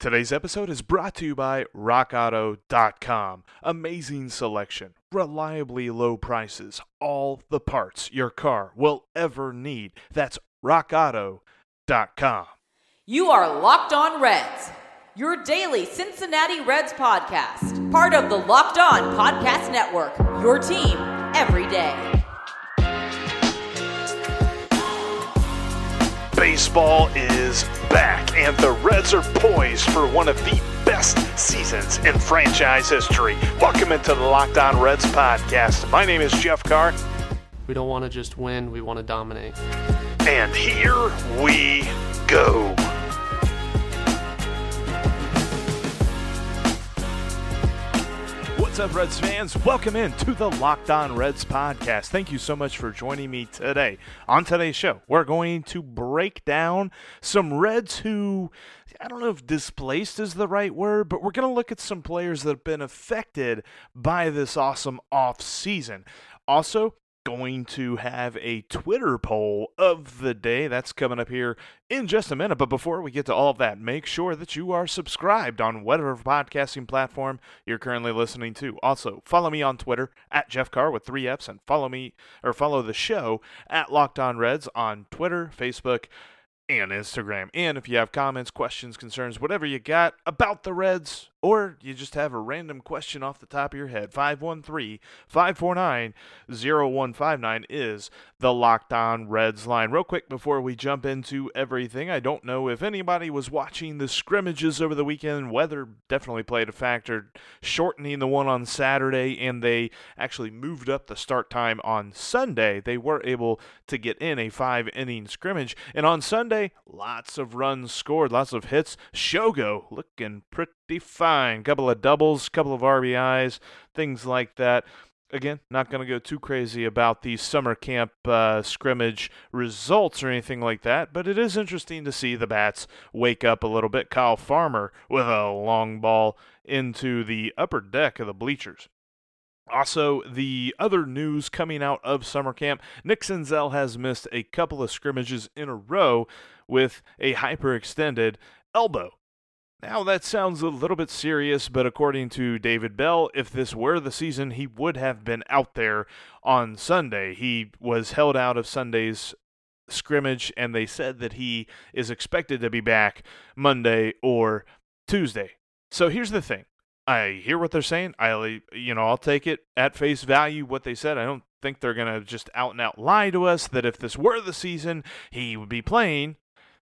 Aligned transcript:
Today's 0.00 0.30
episode 0.30 0.70
is 0.70 0.80
brought 0.80 1.16
to 1.16 1.24
you 1.24 1.34
by 1.34 1.64
RockAuto.com. 1.76 3.42
Amazing 3.64 4.28
selection, 4.28 4.94
reliably 5.10 5.90
low 5.90 6.16
prices, 6.16 6.80
all 7.00 7.42
the 7.50 7.58
parts 7.58 8.08
your 8.12 8.30
car 8.30 8.70
will 8.76 9.06
ever 9.16 9.52
need. 9.52 9.90
That's 10.12 10.38
RockAuto.com. 10.64 12.46
You 13.06 13.30
are 13.30 13.60
Locked 13.60 13.92
On 13.92 14.22
Reds, 14.22 14.70
your 15.16 15.42
daily 15.42 15.84
Cincinnati 15.84 16.60
Reds 16.60 16.92
podcast, 16.92 17.90
part 17.90 18.14
of 18.14 18.30
the 18.30 18.36
Locked 18.36 18.78
On 18.78 19.16
Podcast 19.16 19.72
Network, 19.72 20.16
your 20.40 20.60
team 20.60 20.96
every 21.34 21.66
day. 21.66 22.17
Baseball 26.38 27.08
is 27.16 27.64
back, 27.90 28.32
and 28.36 28.56
the 28.58 28.70
Reds 28.70 29.12
are 29.12 29.24
poised 29.40 29.90
for 29.90 30.06
one 30.06 30.28
of 30.28 30.36
the 30.44 30.60
best 30.84 31.18
seasons 31.36 31.98
in 32.06 32.16
franchise 32.16 32.88
history. 32.88 33.36
Welcome 33.60 33.90
into 33.90 34.14
the 34.14 34.22
Locked 34.22 34.56
On 34.56 34.78
Reds 34.78 35.04
podcast. 35.06 35.90
My 35.90 36.04
name 36.04 36.20
is 36.20 36.30
Jeff 36.30 36.62
Carr, 36.62 36.94
We 37.66 37.74
don't 37.74 37.88
want 37.88 38.04
to 38.04 38.08
just 38.08 38.38
win, 38.38 38.70
we 38.70 38.80
want 38.80 38.98
to 38.98 39.02
dominate. 39.02 39.58
and 40.28 40.54
here 40.54 41.10
we 41.42 41.82
go. 42.28 42.72
What's 48.78 48.90
up, 48.92 48.96
Reds 48.96 49.18
fans? 49.18 49.64
Welcome 49.64 49.96
in 49.96 50.12
to 50.18 50.34
the 50.34 50.50
Locked 50.52 50.88
On 50.88 51.16
Reds 51.16 51.44
podcast. 51.44 52.10
Thank 52.10 52.30
you 52.30 52.38
so 52.38 52.54
much 52.54 52.78
for 52.78 52.92
joining 52.92 53.28
me 53.28 53.46
today. 53.46 53.98
On 54.28 54.44
today's 54.44 54.76
show, 54.76 55.02
we're 55.08 55.24
going 55.24 55.64
to 55.64 55.82
break 55.82 56.44
down 56.44 56.92
some 57.20 57.54
Reds 57.54 57.98
who, 57.98 58.52
I 59.00 59.08
don't 59.08 59.18
know 59.18 59.30
if 59.30 59.44
displaced 59.44 60.20
is 60.20 60.34
the 60.34 60.46
right 60.46 60.72
word, 60.72 61.08
but 61.08 61.24
we're 61.24 61.32
going 61.32 61.48
to 61.48 61.52
look 61.52 61.72
at 61.72 61.80
some 61.80 62.02
players 62.02 62.44
that 62.44 62.50
have 62.50 62.62
been 62.62 62.80
affected 62.80 63.64
by 63.96 64.30
this 64.30 64.56
awesome 64.56 65.00
off 65.10 65.42
season. 65.42 66.04
Also, 66.46 66.94
going 67.24 67.64
to 67.64 67.96
have 67.96 68.36
a 68.38 68.62
Twitter 68.62 69.18
poll 69.18 69.72
of 69.76 70.20
the 70.20 70.34
day. 70.34 70.66
That's 70.66 70.92
coming 70.92 71.18
up 71.18 71.28
here 71.28 71.56
in 71.90 72.06
just 72.06 72.30
a 72.30 72.36
minute. 72.36 72.56
But 72.56 72.68
before 72.68 73.02
we 73.02 73.10
get 73.10 73.26
to 73.26 73.34
all 73.34 73.50
of 73.50 73.58
that, 73.58 73.78
make 73.78 74.06
sure 74.06 74.34
that 74.34 74.56
you 74.56 74.72
are 74.72 74.86
subscribed 74.86 75.60
on 75.60 75.84
whatever 75.84 76.16
podcasting 76.16 76.88
platform 76.88 77.40
you're 77.66 77.78
currently 77.78 78.12
listening 78.12 78.54
to. 78.54 78.78
Also, 78.82 79.22
follow 79.24 79.50
me 79.50 79.62
on 79.62 79.76
Twitter 79.76 80.10
at 80.30 80.48
Jeff 80.48 80.70
Carr 80.70 80.90
with 80.90 81.04
three 81.04 81.28
F's 81.28 81.48
and 81.48 81.60
follow 81.66 81.88
me 81.88 82.14
or 82.42 82.52
follow 82.52 82.82
the 82.82 82.94
show 82.94 83.40
at 83.68 83.92
Locked 83.92 84.18
On 84.18 84.38
Reds 84.38 84.68
on 84.74 85.06
Twitter, 85.10 85.50
Facebook, 85.56 86.06
and 86.68 86.90
Instagram. 86.90 87.48
And 87.54 87.78
if 87.78 87.88
you 87.88 87.96
have 87.96 88.12
comments, 88.12 88.50
questions, 88.50 88.96
concerns, 88.96 89.40
whatever 89.40 89.64
you 89.64 89.78
got 89.78 90.14
about 90.26 90.62
the 90.62 90.74
Reds, 90.74 91.30
or 91.40 91.78
you 91.80 91.94
just 91.94 92.14
have 92.14 92.32
a 92.32 92.38
random 92.38 92.80
question 92.80 93.22
off 93.22 93.38
the 93.38 93.46
top 93.46 93.72
of 93.72 93.78
your 93.78 93.88
head, 93.88 94.12
513 94.12 94.98
549 95.28 96.14
0159 96.48 97.64
is 97.70 98.10
the 98.40 98.52
Locked 98.52 98.92
On 98.92 99.28
Reds 99.28 99.66
line. 99.66 99.92
Real 99.92 100.02
quick 100.02 100.28
before 100.28 100.60
we 100.60 100.74
jump 100.74 101.06
into 101.06 101.50
everything, 101.54 102.10
I 102.10 102.18
don't 102.18 102.44
know 102.44 102.68
if 102.68 102.82
anybody 102.82 103.30
was 103.30 103.50
watching 103.50 103.98
the 103.98 104.08
scrimmages 104.08 104.82
over 104.82 104.94
the 104.94 105.04
weekend. 105.04 105.52
Weather 105.52 105.88
definitely 106.08 106.42
played 106.42 106.68
a 106.68 106.72
factor, 106.72 107.30
shortening 107.60 108.18
the 108.18 108.26
one 108.26 108.48
on 108.48 108.66
Saturday, 108.66 109.38
and 109.38 109.62
they 109.62 109.90
actually 110.16 110.50
moved 110.50 110.88
up 110.88 111.06
the 111.06 111.16
start 111.16 111.50
time 111.50 111.80
on 111.84 112.12
Sunday. 112.12 112.80
They 112.80 112.98
were 112.98 113.22
able 113.24 113.60
to 113.86 113.96
get 113.96 114.18
in 114.18 114.40
a 114.40 114.48
five 114.48 114.88
inning 114.88 115.28
scrimmage, 115.28 115.76
and 115.94 116.04
on 116.04 116.20
Sunday, 116.20 116.72
lots 116.84 117.38
of 117.38 117.54
runs 117.54 117.92
scored, 117.92 118.32
lots 118.32 118.52
of 118.52 118.66
hits. 118.66 118.96
Shogo 119.12 119.84
looking 119.92 120.42
pretty 120.50 120.98
fine. 120.98 121.27
Couple 121.28 121.90
of 121.90 122.00
doubles, 122.00 122.48
couple 122.48 122.72
of 122.72 122.80
RBIs, 122.80 123.58
things 123.94 124.24
like 124.24 124.56
that. 124.56 124.84
Again, 125.30 125.60
not 125.70 125.90
going 125.90 126.00
to 126.00 126.08
go 126.08 126.18
too 126.18 126.38
crazy 126.38 126.86
about 126.86 127.20
the 127.20 127.36
summer 127.36 127.74
camp 127.74 128.12
uh, 128.24 128.62
scrimmage 128.62 129.30
results 129.52 130.22
or 130.22 130.30
anything 130.30 130.62
like 130.62 130.80
that, 130.82 131.12
but 131.12 131.28
it 131.28 131.36
is 131.36 131.54
interesting 131.54 132.02
to 132.06 132.12
see 132.12 132.34
the 132.34 132.46
bats 132.46 132.86
wake 133.12 133.44
up 133.44 133.62
a 133.62 133.66
little 133.66 133.90
bit. 133.90 134.08
Kyle 134.08 134.38
Farmer 134.38 134.90
with 135.10 135.26
a 135.26 135.50
long 135.50 136.00
ball 136.00 136.38
into 136.64 137.24
the 137.24 137.52
upper 137.58 137.82
deck 137.82 138.18
of 138.18 138.26
the 138.26 138.32
bleachers. 138.32 138.88
Also, 139.70 140.22
the 140.22 140.74
other 140.78 141.04
news 141.04 141.50
coming 141.50 141.82
out 141.82 142.00
of 142.02 142.24
summer 142.24 142.54
camp 142.54 142.80
Nick 143.04 143.20
Senzel 143.20 143.72
has 143.72 143.98
missed 143.98 144.26
a 144.32 144.44
couple 144.44 144.82
of 144.82 144.90
scrimmages 144.90 145.50
in 145.54 145.68
a 145.68 145.76
row 145.76 146.26
with 146.66 147.02
a 147.18 147.34
hyperextended 147.34 148.36
elbow. 148.74 149.17
Now, 149.80 150.02
that 150.02 150.24
sounds 150.24 150.60
a 150.60 150.68
little 150.68 150.96
bit 150.96 151.08
serious, 151.08 151.68
but 151.68 151.86
according 151.86 152.30
to 152.30 152.58
David 152.58 152.96
Bell, 152.96 153.30
if 153.32 153.50
this 153.50 153.76
were 153.76 154.00
the 154.00 154.10
season, 154.10 154.52
he 154.52 154.66
would 154.66 154.96
have 154.96 155.24
been 155.24 155.44
out 155.48 155.74
there 155.74 156.06
on 156.42 156.76
Sunday. 156.76 157.32
He 157.32 157.70
was 157.78 158.12
held 158.12 158.36
out 158.36 158.56
of 158.56 158.66
Sunday's 158.66 159.36
scrimmage, 159.88 160.52
and 160.56 160.74
they 160.74 160.84
said 160.84 161.20
that 161.20 161.34
he 161.34 161.68
is 161.94 162.10
expected 162.10 162.60
to 162.60 162.70
be 162.70 162.80
back 162.80 163.22
Monday 163.54 164.14
or 164.20 164.64
Tuesday. 165.06 165.52
So 165.92 166.08
here's 166.08 166.32
the 166.32 166.42
thing. 166.42 166.64
I 167.06 167.40
hear 167.44 167.56
what 167.56 167.70
they're 167.70 167.80
saying. 167.80 168.14
I, 168.18 168.60
you 168.72 168.94
know, 168.94 169.06
I'll 169.06 169.16
take 169.16 169.46
it 169.46 169.60
at 169.76 169.94
face 169.94 170.24
value 170.24 170.66
what 170.66 170.82
they 170.82 170.96
said. 170.96 171.18
I 171.18 171.24
don't 171.24 171.44
think 171.62 171.78
they're 171.78 171.94
gonna 171.94 172.20
just 172.20 172.50
out 172.54 172.72
and 172.72 172.80
out 172.80 172.98
lie 172.98 173.30
to 173.30 173.44
us 173.44 173.68
that 173.68 173.86
if 173.86 173.96
this 173.96 174.16
were 174.16 174.40
the 174.40 174.52
season, 174.52 175.04
he 175.30 175.56
would 175.56 175.68
be 175.68 175.82
playing. 175.82 176.36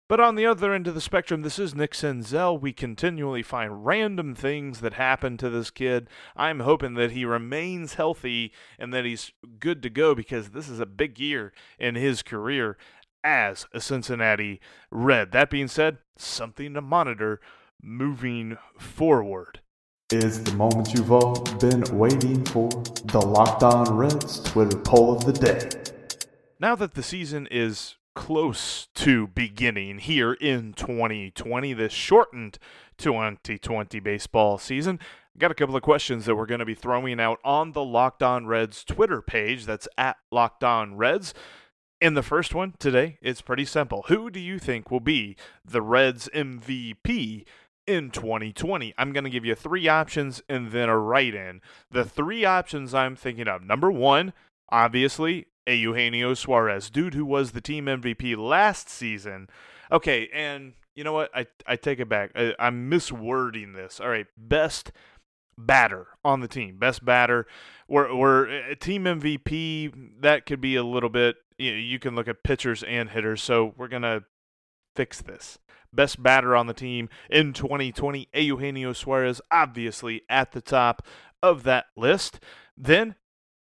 But 0.08 0.20
on 0.20 0.36
the 0.36 0.46
other 0.46 0.72
end 0.72 0.86
of 0.86 0.94
the 0.94 1.00
spectrum, 1.00 1.42
this 1.42 1.58
is 1.58 1.74
Nick 1.74 1.92
Senzel. 1.92 2.60
We 2.60 2.72
continually 2.72 3.42
find 3.42 3.84
random 3.84 4.36
things 4.36 4.80
that 4.80 4.94
happen 4.94 5.36
to 5.38 5.50
this 5.50 5.70
kid. 5.70 6.08
I'm 6.36 6.60
hoping 6.60 6.94
that 6.94 7.10
he 7.10 7.24
remains 7.24 7.94
healthy 7.94 8.52
and 8.78 8.94
that 8.94 9.04
he's 9.04 9.32
good 9.58 9.82
to 9.82 9.90
go 9.90 10.14
because 10.14 10.50
this 10.50 10.68
is 10.68 10.78
a 10.78 10.86
big 10.86 11.18
year 11.18 11.52
in 11.76 11.96
his 11.96 12.22
career 12.22 12.76
as 13.24 13.66
a 13.72 13.80
Cincinnati 13.80 14.60
Red. 14.92 15.32
That 15.32 15.50
being 15.50 15.66
said, 15.66 15.98
something 16.16 16.74
to 16.74 16.80
monitor 16.80 17.40
moving 17.82 18.58
forward. 18.78 19.60
is 20.12 20.44
the 20.44 20.52
moment 20.52 20.94
you've 20.94 21.10
all 21.10 21.40
been 21.58 21.82
waiting 21.98 22.44
for 22.44 22.68
the 22.68 23.18
Locked 23.18 23.64
On 23.64 23.96
Reds 23.96 24.40
Twitter 24.44 24.78
poll 24.78 25.16
of 25.16 25.24
the 25.24 25.32
day. 25.32 25.68
Now 26.60 26.76
that 26.76 26.94
the 26.94 27.02
season 27.02 27.48
is 27.50 27.95
close 28.16 28.88
to 28.94 29.28
beginning 29.28 29.98
here 29.98 30.32
in 30.32 30.72
2020, 30.72 31.74
this 31.74 31.92
shortened 31.92 32.58
2020 32.96 34.00
baseball 34.00 34.58
season, 34.58 34.98
got 35.38 35.50
a 35.50 35.54
couple 35.54 35.76
of 35.76 35.82
questions 35.82 36.24
that 36.24 36.34
we're 36.34 36.46
going 36.46 36.58
to 36.58 36.64
be 36.64 36.74
throwing 36.74 37.20
out 37.20 37.38
on 37.44 37.72
the 37.72 37.84
Locked 37.84 38.22
On 38.22 38.46
Reds 38.46 38.82
Twitter 38.84 39.20
page. 39.20 39.66
That's 39.66 39.86
at 39.98 40.16
Locked 40.32 40.64
On 40.64 40.96
Reds. 40.96 41.34
In 42.00 42.14
the 42.14 42.22
first 42.22 42.54
one 42.54 42.74
today, 42.78 43.18
it's 43.20 43.42
pretty 43.42 43.66
simple. 43.66 44.06
Who 44.08 44.30
do 44.30 44.40
you 44.40 44.58
think 44.58 44.90
will 44.90 44.98
be 44.98 45.36
the 45.62 45.82
Reds 45.82 46.28
MVP 46.34 47.44
in 47.86 48.10
2020? 48.10 48.94
I'm 48.96 49.12
going 49.12 49.24
to 49.24 49.30
give 49.30 49.44
you 49.44 49.54
three 49.54 49.88
options 49.88 50.42
and 50.48 50.72
then 50.72 50.88
a 50.88 50.98
write 50.98 51.34
in. 51.34 51.60
The 51.90 52.06
three 52.06 52.46
options 52.46 52.94
I'm 52.94 53.14
thinking 53.14 53.46
of 53.46 53.62
number 53.62 53.90
one, 53.90 54.32
obviously, 54.70 55.48
Eugenio 55.74 56.34
Suarez, 56.34 56.90
dude 56.90 57.14
who 57.14 57.24
was 57.24 57.52
the 57.52 57.60
team 57.60 57.86
MVP 57.86 58.36
last 58.36 58.88
season. 58.88 59.48
Okay, 59.90 60.28
and 60.32 60.74
you 60.94 61.04
know 61.04 61.12
what? 61.12 61.30
I, 61.34 61.46
I 61.66 61.76
take 61.76 62.00
it 62.00 62.08
back. 62.08 62.32
I, 62.34 62.54
I'm 62.58 62.90
miswording 62.90 63.74
this. 63.74 64.00
All 64.00 64.08
right, 64.08 64.26
best 64.36 64.92
batter 65.58 66.08
on 66.24 66.40
the 66.40 66.48
team, 66.48 66.78
best 66.78 67.04
batter. 67.04 67.46
We're, 67.88 68.14
we're 68.14 68.46
a 68.46 68.76
team 68.76 69.04
MVP. 69.04 70.20
That 70.20 70.46
could 70.46 70.60
be 70.60 70.76
a 70.76 70.82
little 70.82 71.08
bit. 71.08 71.36
You, 71.58 71.72
know, 71.72 71.78
you 71.78 71.98
can 71.98 72.14
look 72.14 72.28
at 72.28 72.42
pitchers 72.42 72.82
and 72.82 73.10
hitters. 73.10 73.42
So 73.42 73.74
we're 73.76 73.88
gonna 73.88 74.22
fix 74.94 75.20
this. 75.20 75.58
Best 75.92 76.22
batter 76.22 76.56
on 76.56 76.66
the 76.66 76.74
team 76.74 77.08
in 77.30 77.52
2020, 77.52 78.28
Eugenio 78.34 78.92
Suarez, 78.92 79.40
obviously 79.50 80.22
at 80.28 80.52
the 80.52 80.60
top 80.60 81.06
of 81.42 81.62
that 81.62 81.86
list. 81.96 82.40
Then 82.76 83.14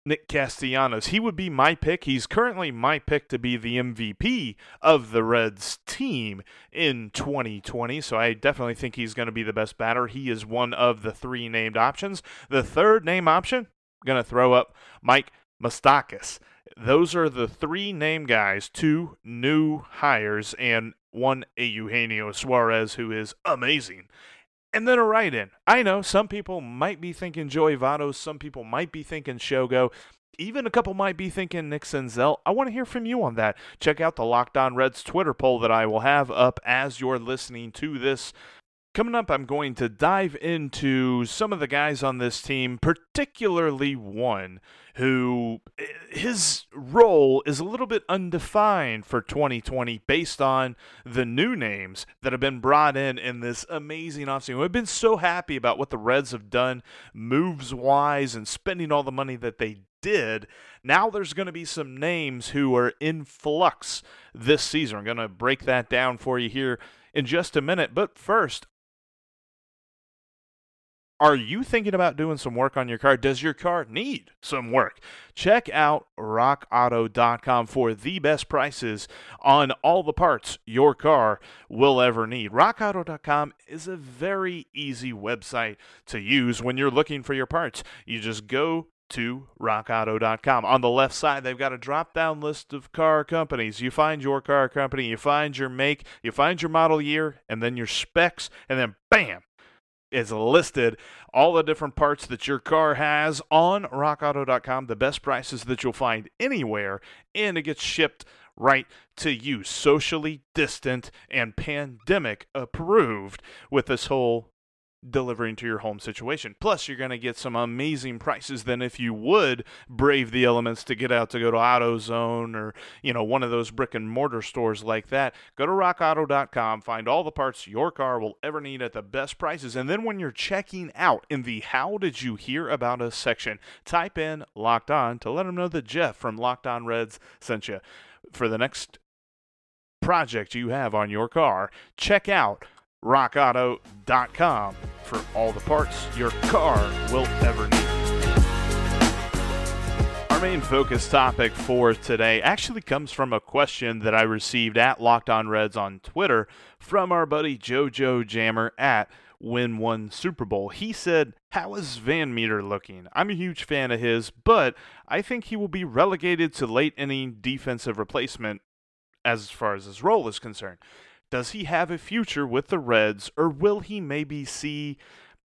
Nick 0.04 0.28
Castellanos. 0.28 1.08
He 1.08 1.20
would 1.20 1.36
be 1.36 1.50
my 1.50 1.74
pick. 1.74 2.04
He's 2.04 2.26
currently 2.26 2.70
my 2.70 2.98
pick 2.98 3.28
to 3.28 3.38
be 3.38 3.56
the 3.56 3.76
MVP 3.76 4.56
of 4.80 5.10
the 5.10 5.22
Reds 5.22 5.78
team 5.86 6.42
in 6.72 7.10
2020. 7.10 8.00
So 8.00 8.16
I 8.16 8.32
definitely 8.32 8.74
think 8.74 8.96
he's 8.96 9.14
going 9.14 9.26
to 9.26 9.32
be 9.32 9.42
the 9.42 9.52
best 9.52 9.76
batter. 9.76 10.06
He 10.06 10.30
is 10.30 10.46
one 10.46 10.72
of 10.72 11.02
the 11.02 11.12
three 11.12 11.48
named 11.48 11.76
options. 11.76 12.22
The 12.48 12.62
third 12.62 13.04
name 13.04 13.28
option, 13.28 13.58
I'm 14.02 14.06
going 14.06 14.22
to 14.22 14.28
throw 14.28 14.54
up 14.54 14.74
Mike 15.02 15.32
Moustakas. 15.62 16.38
Those 16.76 17.14
are 17.14 17.28
the 17.28 17.48
three 17.48 17.92
name 17.92 18.24
guys, 18.24 18.68
two 18.68 19.18
new 19.22 19.80
hires, 19.80 20.54
and 20.54 20.94
one 21.10 21.44
Eugenio 21.56 22.32
Suarez, 22.32 22.94
who 22.94 23.12
is 23.12 23.34
amazing 23.44 24.08
and 24.72 24.86
then 24.86 24.98
a 24.98 25.04
write 25.04 25.34
in. 25.34 25.50
I 25.66 25.82
know 25.82 26.02
some 26.02 26.28
people 26.28 26.60
might 26.60 27.00
be 27.00 27.12
thinking 27.12 27.48
Joey 27.48 27.76
Votto, 27.76 28.14
some 28.14 28.38
people 28.38 28.64
might 28.64 28.92
be 28.92 29.02
thinking 29.02 29.38
Shogo. 29.38 29.90
Even 30.38 30.66
a 30.66 30.70
couple 30.70 30.94
might 30.94 31.18
be 31.18 31.28
thinking 31.28 31.68
Nick 31.68 31.84
Senzel. 31.84 32.38
I 32.46 32.52
want 32.52 32.68
to 32.68 32.72
hear 32.72 32.86
from 32.86 33.04
you 33.04 33.22
on 33.22 33.34
that. 33.34 33.58
Check 33.78 34.00
out 34.00 34.16
the 34.16 34.24
Locked 34.24 34.56
On 34.56 34.74
Reds 34.74 35.02
Twitter 35.02 35.34
poll 35.34 35.58
that 35.60 35.70
I 35.70 35.84
will 35.84 36.00
have 36.00 36.30
up 36.30 36.58
as 36.64 37.00
you're 37.00 37.18
listening 37.18 37.72
to 37.72 37.98
this 37.98 38.32
Coming 38.92 39.14
up, 39.14 39.30
I'm 39.30 39.44
going 39.44 39.76
to 39.76 39.88
dive 39.88 40.36
into 40.42 41.24
some 41.24 41.52
of 41.52 41.60
the 41.60 41.68
guys 41.68 42.02
on 42.02 42.18
this 42.18 42.42
team, 42.42 42.76
particularly 42.82 43.94
one 43.94 44.58
who 44.96 45.60
eh, 45.78 45.84
his 46.10 46.64
role 46.74 47.40
is 47.46 47.60
a 47.60 47.64
little 47.64 47.86
bit 47.86 48.02
undefined 48.08 49.06
for 49.06 49.22
2020 49.22 50.02
based 50.08 50.42
on 50.42 50.74
the 51.06 51.24
new 51.24 51.54
names 51.54 52.04
that 52.22 52.32
have 52.32 52.40
been 52.40 52.58
brought 52.58 52.96
in 52.96 53.16
in 53.16 53.38
this 53.38 53.64
amazing 53.70 54.26
offseason. 54.26 54.58
We've 54.58 54.72
been 54.72 54.86
so 54.86 55.18
happy 55.18 55.54
about 55.54 55.78
what 55.78 55.90
the 55.90 55.96
Reds 55.96 56.32
have 56.32 56.50
done 56.50 56.82
moves 57.14 57.72
wise 57.72 58.34
and 58.34 58.48
spending 58.48 58.90
all 58.90 59.04
the 59.04 59.12
money 59.12 59.36
that 59.36 59.58
they 59.58 59.82
did. 60.02 60.48
Now 60.82 61.10
there's 61.10 61.32
going 61.32 61.46
to 61.46 61.52
be 61.52 61.64
some 61.64 61.96
names 61.96 62.48
who 62.48 62.74
are 62.74 62.94
in 62.98 63.24
flux 63.24 64.02
this 64.34 64.62
season. 64.62 64.98
I'm 64.98 65.04
going 65.04 65.16
to 65.16 65.28
break 65.28 65.64
that 65.66 65.88
down 65.88 66.18
for 66.18 66.40
you 66.40 66.48
here 66.48 66.80
in 67.14 67.24
just 67.24 67.54
a 67.54 67.60
minute. 67.60 67.94
But 67.94 68.18
first, 68.18 68.66
are 71.20 71.36
you 71.36 71.62
thinking 71.62 71.94
about 71.94 72.16
doing 72.16 72.38
some 72.38 72.54
work 72.54 72.78
on 72.78 72.88
your 72.88 72.96
car? 72.96 73.16
Does 73.18 73.42
your 73.42 73.52
car 73.52 73.86
need 73.88 74.30
some 74.40 74.72
work? 74.72 75.00
Check 75.34 75.68
out 75.70 76.06
rockauto.com 76.18 77.66
for 77.66 77.92
the 77.92 78.18
best 78.18 78.48
prices 78.48 79.06
on 79.40 79.70
all 79.82 80.02
the 80.02 80.14
parts 80.14 80.58
your 80.64 80.94
car 80.94 81.38
will 81.68 82.00
ever 82.00 82.26
need. 82.26 82.52
Rockauto.com 82.52 83.52
is 83.68 83.86
a 83.86 83.96
very 83.96 84.66
easy 84.74 85.12
website 85.12 85.76
to 86.06 86.18
use 86.18 86.62
when 86.62 86.78
you're 86.78 86.90
looking 86.90 87.22
for 87.22 87.34
your 87.34 87.46
parts. 87.46 87.84
You 88.06 88.18
just 88.18 88.46
go 88.46 88.86
to 89.10 89.48
rockauto.com. 89.60 90.64
On 90.64 90.80
the 90.80 90.88
left 90.88 91.14
side, 91.14 91.44
they've 91.44 91.58
got 91.58 91.72
a 91.72 91.78
drop 91.78 92.14
down 92.14 92.40
list 92.40 92.72
of 92.72 92.92
car 92.92 93.24
companies. 93.24 93.80
You 93.80 93.90
find 93.90 94.22
your 94.22 94.40
car 94.40 94.68
company, 94.68 95.06
you 95.06 95.16
find 95.16 95.56
your 95.58 95.68
make, 95.68 96.04
you 96.22 96.32
find 96.32 96.62
your 96.62 96.70
model 96.70 97.02
year, 97.02 97.42
and 97.48 97.62
then 97.62 97.76
your 97.76 97.86
specs, 97.86 98.48
and 98.68 98.78
then 98.78 98.94
bam, 99.10 99.42
is 100.10 100.32
listed 100.32 100.96
all 101.32 101.52
the 101.52 101.62
different 101.62 101.96
parts 101.96 102.26
that 102.26 102.46
your 102.46 102.58
car 102.58 102.94
has 102.94 103.40
on 103.50 103.84
rockauto.com, 103.84 104.86
the 104.86 104.96
best 104.96 105.22
prices 105.22 105.64
that 105.64 105.82
you'll 105.82 105.92
find 105.92 106.28
anywhere, 106.38 107.00
and 107.34 107.56
it 107.56 107.62
gets 107.62 107.82
shipped 107.82 108.24
right 108.56 108.86
to 109.16 109.30
you, 109.32 109.62
socially 109.62 110.42
distant 110.54 111.10
and 111.30 111.56
pandemic 111.56 112.46
approved 112.54 113.42
with 113.70 113.86
this 113.86 114.06
whole 114.06 114.50
delivering 115.08 115.56
to 115.56 115.66
your 115.66 115.78
home 115.78 115.98
situation. 115.98 116.54
Plus, 116.60 116.86
you're 116.86 116.96
going 116.96 117.10
to 117.10 117.18
get 117.18 117.36
some 117.36 117.56
amazing 117.56 118.18
prices 118.18 118.64
than 118.64 118.82
if 118.82 119.00
you 119.00 119.14
would 119.14 119.64
brave 119.88 120.30
the 120.30 120.44
elements 120.44 120.84
to 120.84 120.94
get 120.94 121.10
out 121.10 121.30
to 121.30 121.40
go 121.40 121.50
to 121.50 121.56
AutoZone 121.56 122.54
or, 122.54 122.74
you 123.02 123.12
know, 123.12 123.24
one 123.24 123.42
of 123.42 123.50
those 123.50 123.70
brick 123.70 123.94
and 123.94 124.10
mortar 124.10 124.42
stores 124.42 124.84
like 124.84 125.08
that. 125.08 125.34
Go 125.56 125.66
to 125.66 125.72
rockauto.com, 125.72 126.82
find 126.82 127.08
all 127.08 127.24
the 127.24 127.30
parts 127.30 127.66
your 127.66 127.90
car 127.90 128.20
will 128.20 128.38
ever 128.42 128.60
need 128.60 128.82
at 128.82 128.92
the 128.92 129.02
best 129.02 129.38
prices. 129.38 129.74
And 129.74 129.88
then 129.88 130.04
when 130.04 130.20
you're 130.20 130.30
checking 130.30 130.92
out 130.94 131.26
in 131.30 131.42
the 131.42 131.60
How 131.60 131.96
Did 131.96 132.20
You 132.20 132.36
Hear 132.36 132.68
About 132.68 133.00
Us 133.00 133.16
section, 133.16 133.58
type 133.84 134.18
in 134.18 134.44
Locked 134.54 134.90
On 134.90 135.18
to 135.20 135.30
let 135.30 135.46
them 135.46 135.54
know 135.54 135.68
that 135.68 135.86
Jeff 135.86 136.16
from 136.16 136.36
Locked 136.36 136.66
On 136.66 136.84
Reds 136.84 137.18
sent 137.40 137.68
you. 137.68 137.80
For 138.32 138.48
the 138.48 138.58
next 138.58 138.98
project 140.02 140.54
you 140.54 140.68
have 140.68 140.94
on 140.94 141.10
your 141.10 141.28
car, 141.28 141.70
check 141.96 142.28
out 142.28 142.64
rockauto.com 143.02 144.76
for 145.10 145.20
all 145.36 145.50
the 145.50 145.60
parts 145.60 146.06
your 146.16 146.30
car 146.42 146.78
will 147.10 147.26
ever 147.42 147.64
need. 147.66 148.00
Our 150.30 150.40
main 150.40 150.60
focus 150.60 151.08
topic 151.08 151.52
for 151.52 151.92
today 151.94 152.40
actually 152.40 152.80
comes 152.80 153.10
from 153.10 153.32
a 153.32 153.40
question 153.40 153.98
that 153.98 154.14
I 154.14 154.22
received 154.22 154.78
at 154.78 155.00
Locked 155.00 155.28
On 155.28 155.48
Reds 155.48 155.76
on 155.76 155.98
Twitter 156.00 156.46
from 156.78 157.10
our 157.10 157.26
buddy 157.26 157.58
JoJo 157.58 158.24
Jammer 158.24 158.72
at 158.78 159.10
Win 159.40 159.78
One 159.78 160.12
Super 160.12 160.44
Bowl. 160.44 160.68
He 160.68 160.92
said, 160.92 161.34
How 161.50 161.74
is 161.74 161.96
Van 161.96 162.32
Meter 162.32 162.62
looking? 162.62 163.08
I'm 163.12 163.30
a 163.30 163.34
huge 163.34 163.64
fan 163.64 163.90
of 163.90 163.98
his, 163.98 164.30
but 164.30 164.76
I 165.08 165.22
think 165.22 165.46
he 165.46 165.56
will 165.56 165.68
be 165.68 165.84
relegated 165.84 166.54
to 166.54 166.66
late 166.66 166.94
inning 166.96 167.38
defensive 167.40 167.98
replacement 167.98 168.62
as 169.24 169.50
far 169.50 169.74
as 169.74 169.86
his 169.86 170.04
role 170.04 170.28
is 170.28 170.38
concerned. 170.38 170.78
Does 171.30 171.50
he 171.50 171.64
have 171.64 171.90
a 171.90 171.98
future 171.98 172.46
with 172.46 172.68
the 172.68 172.78
Reds, 172.78 173.30
or 173.36 173.48
will 173.48 173.80
he 173.80 174.00
maybe 174.00 174.44
see? 174.44 174.96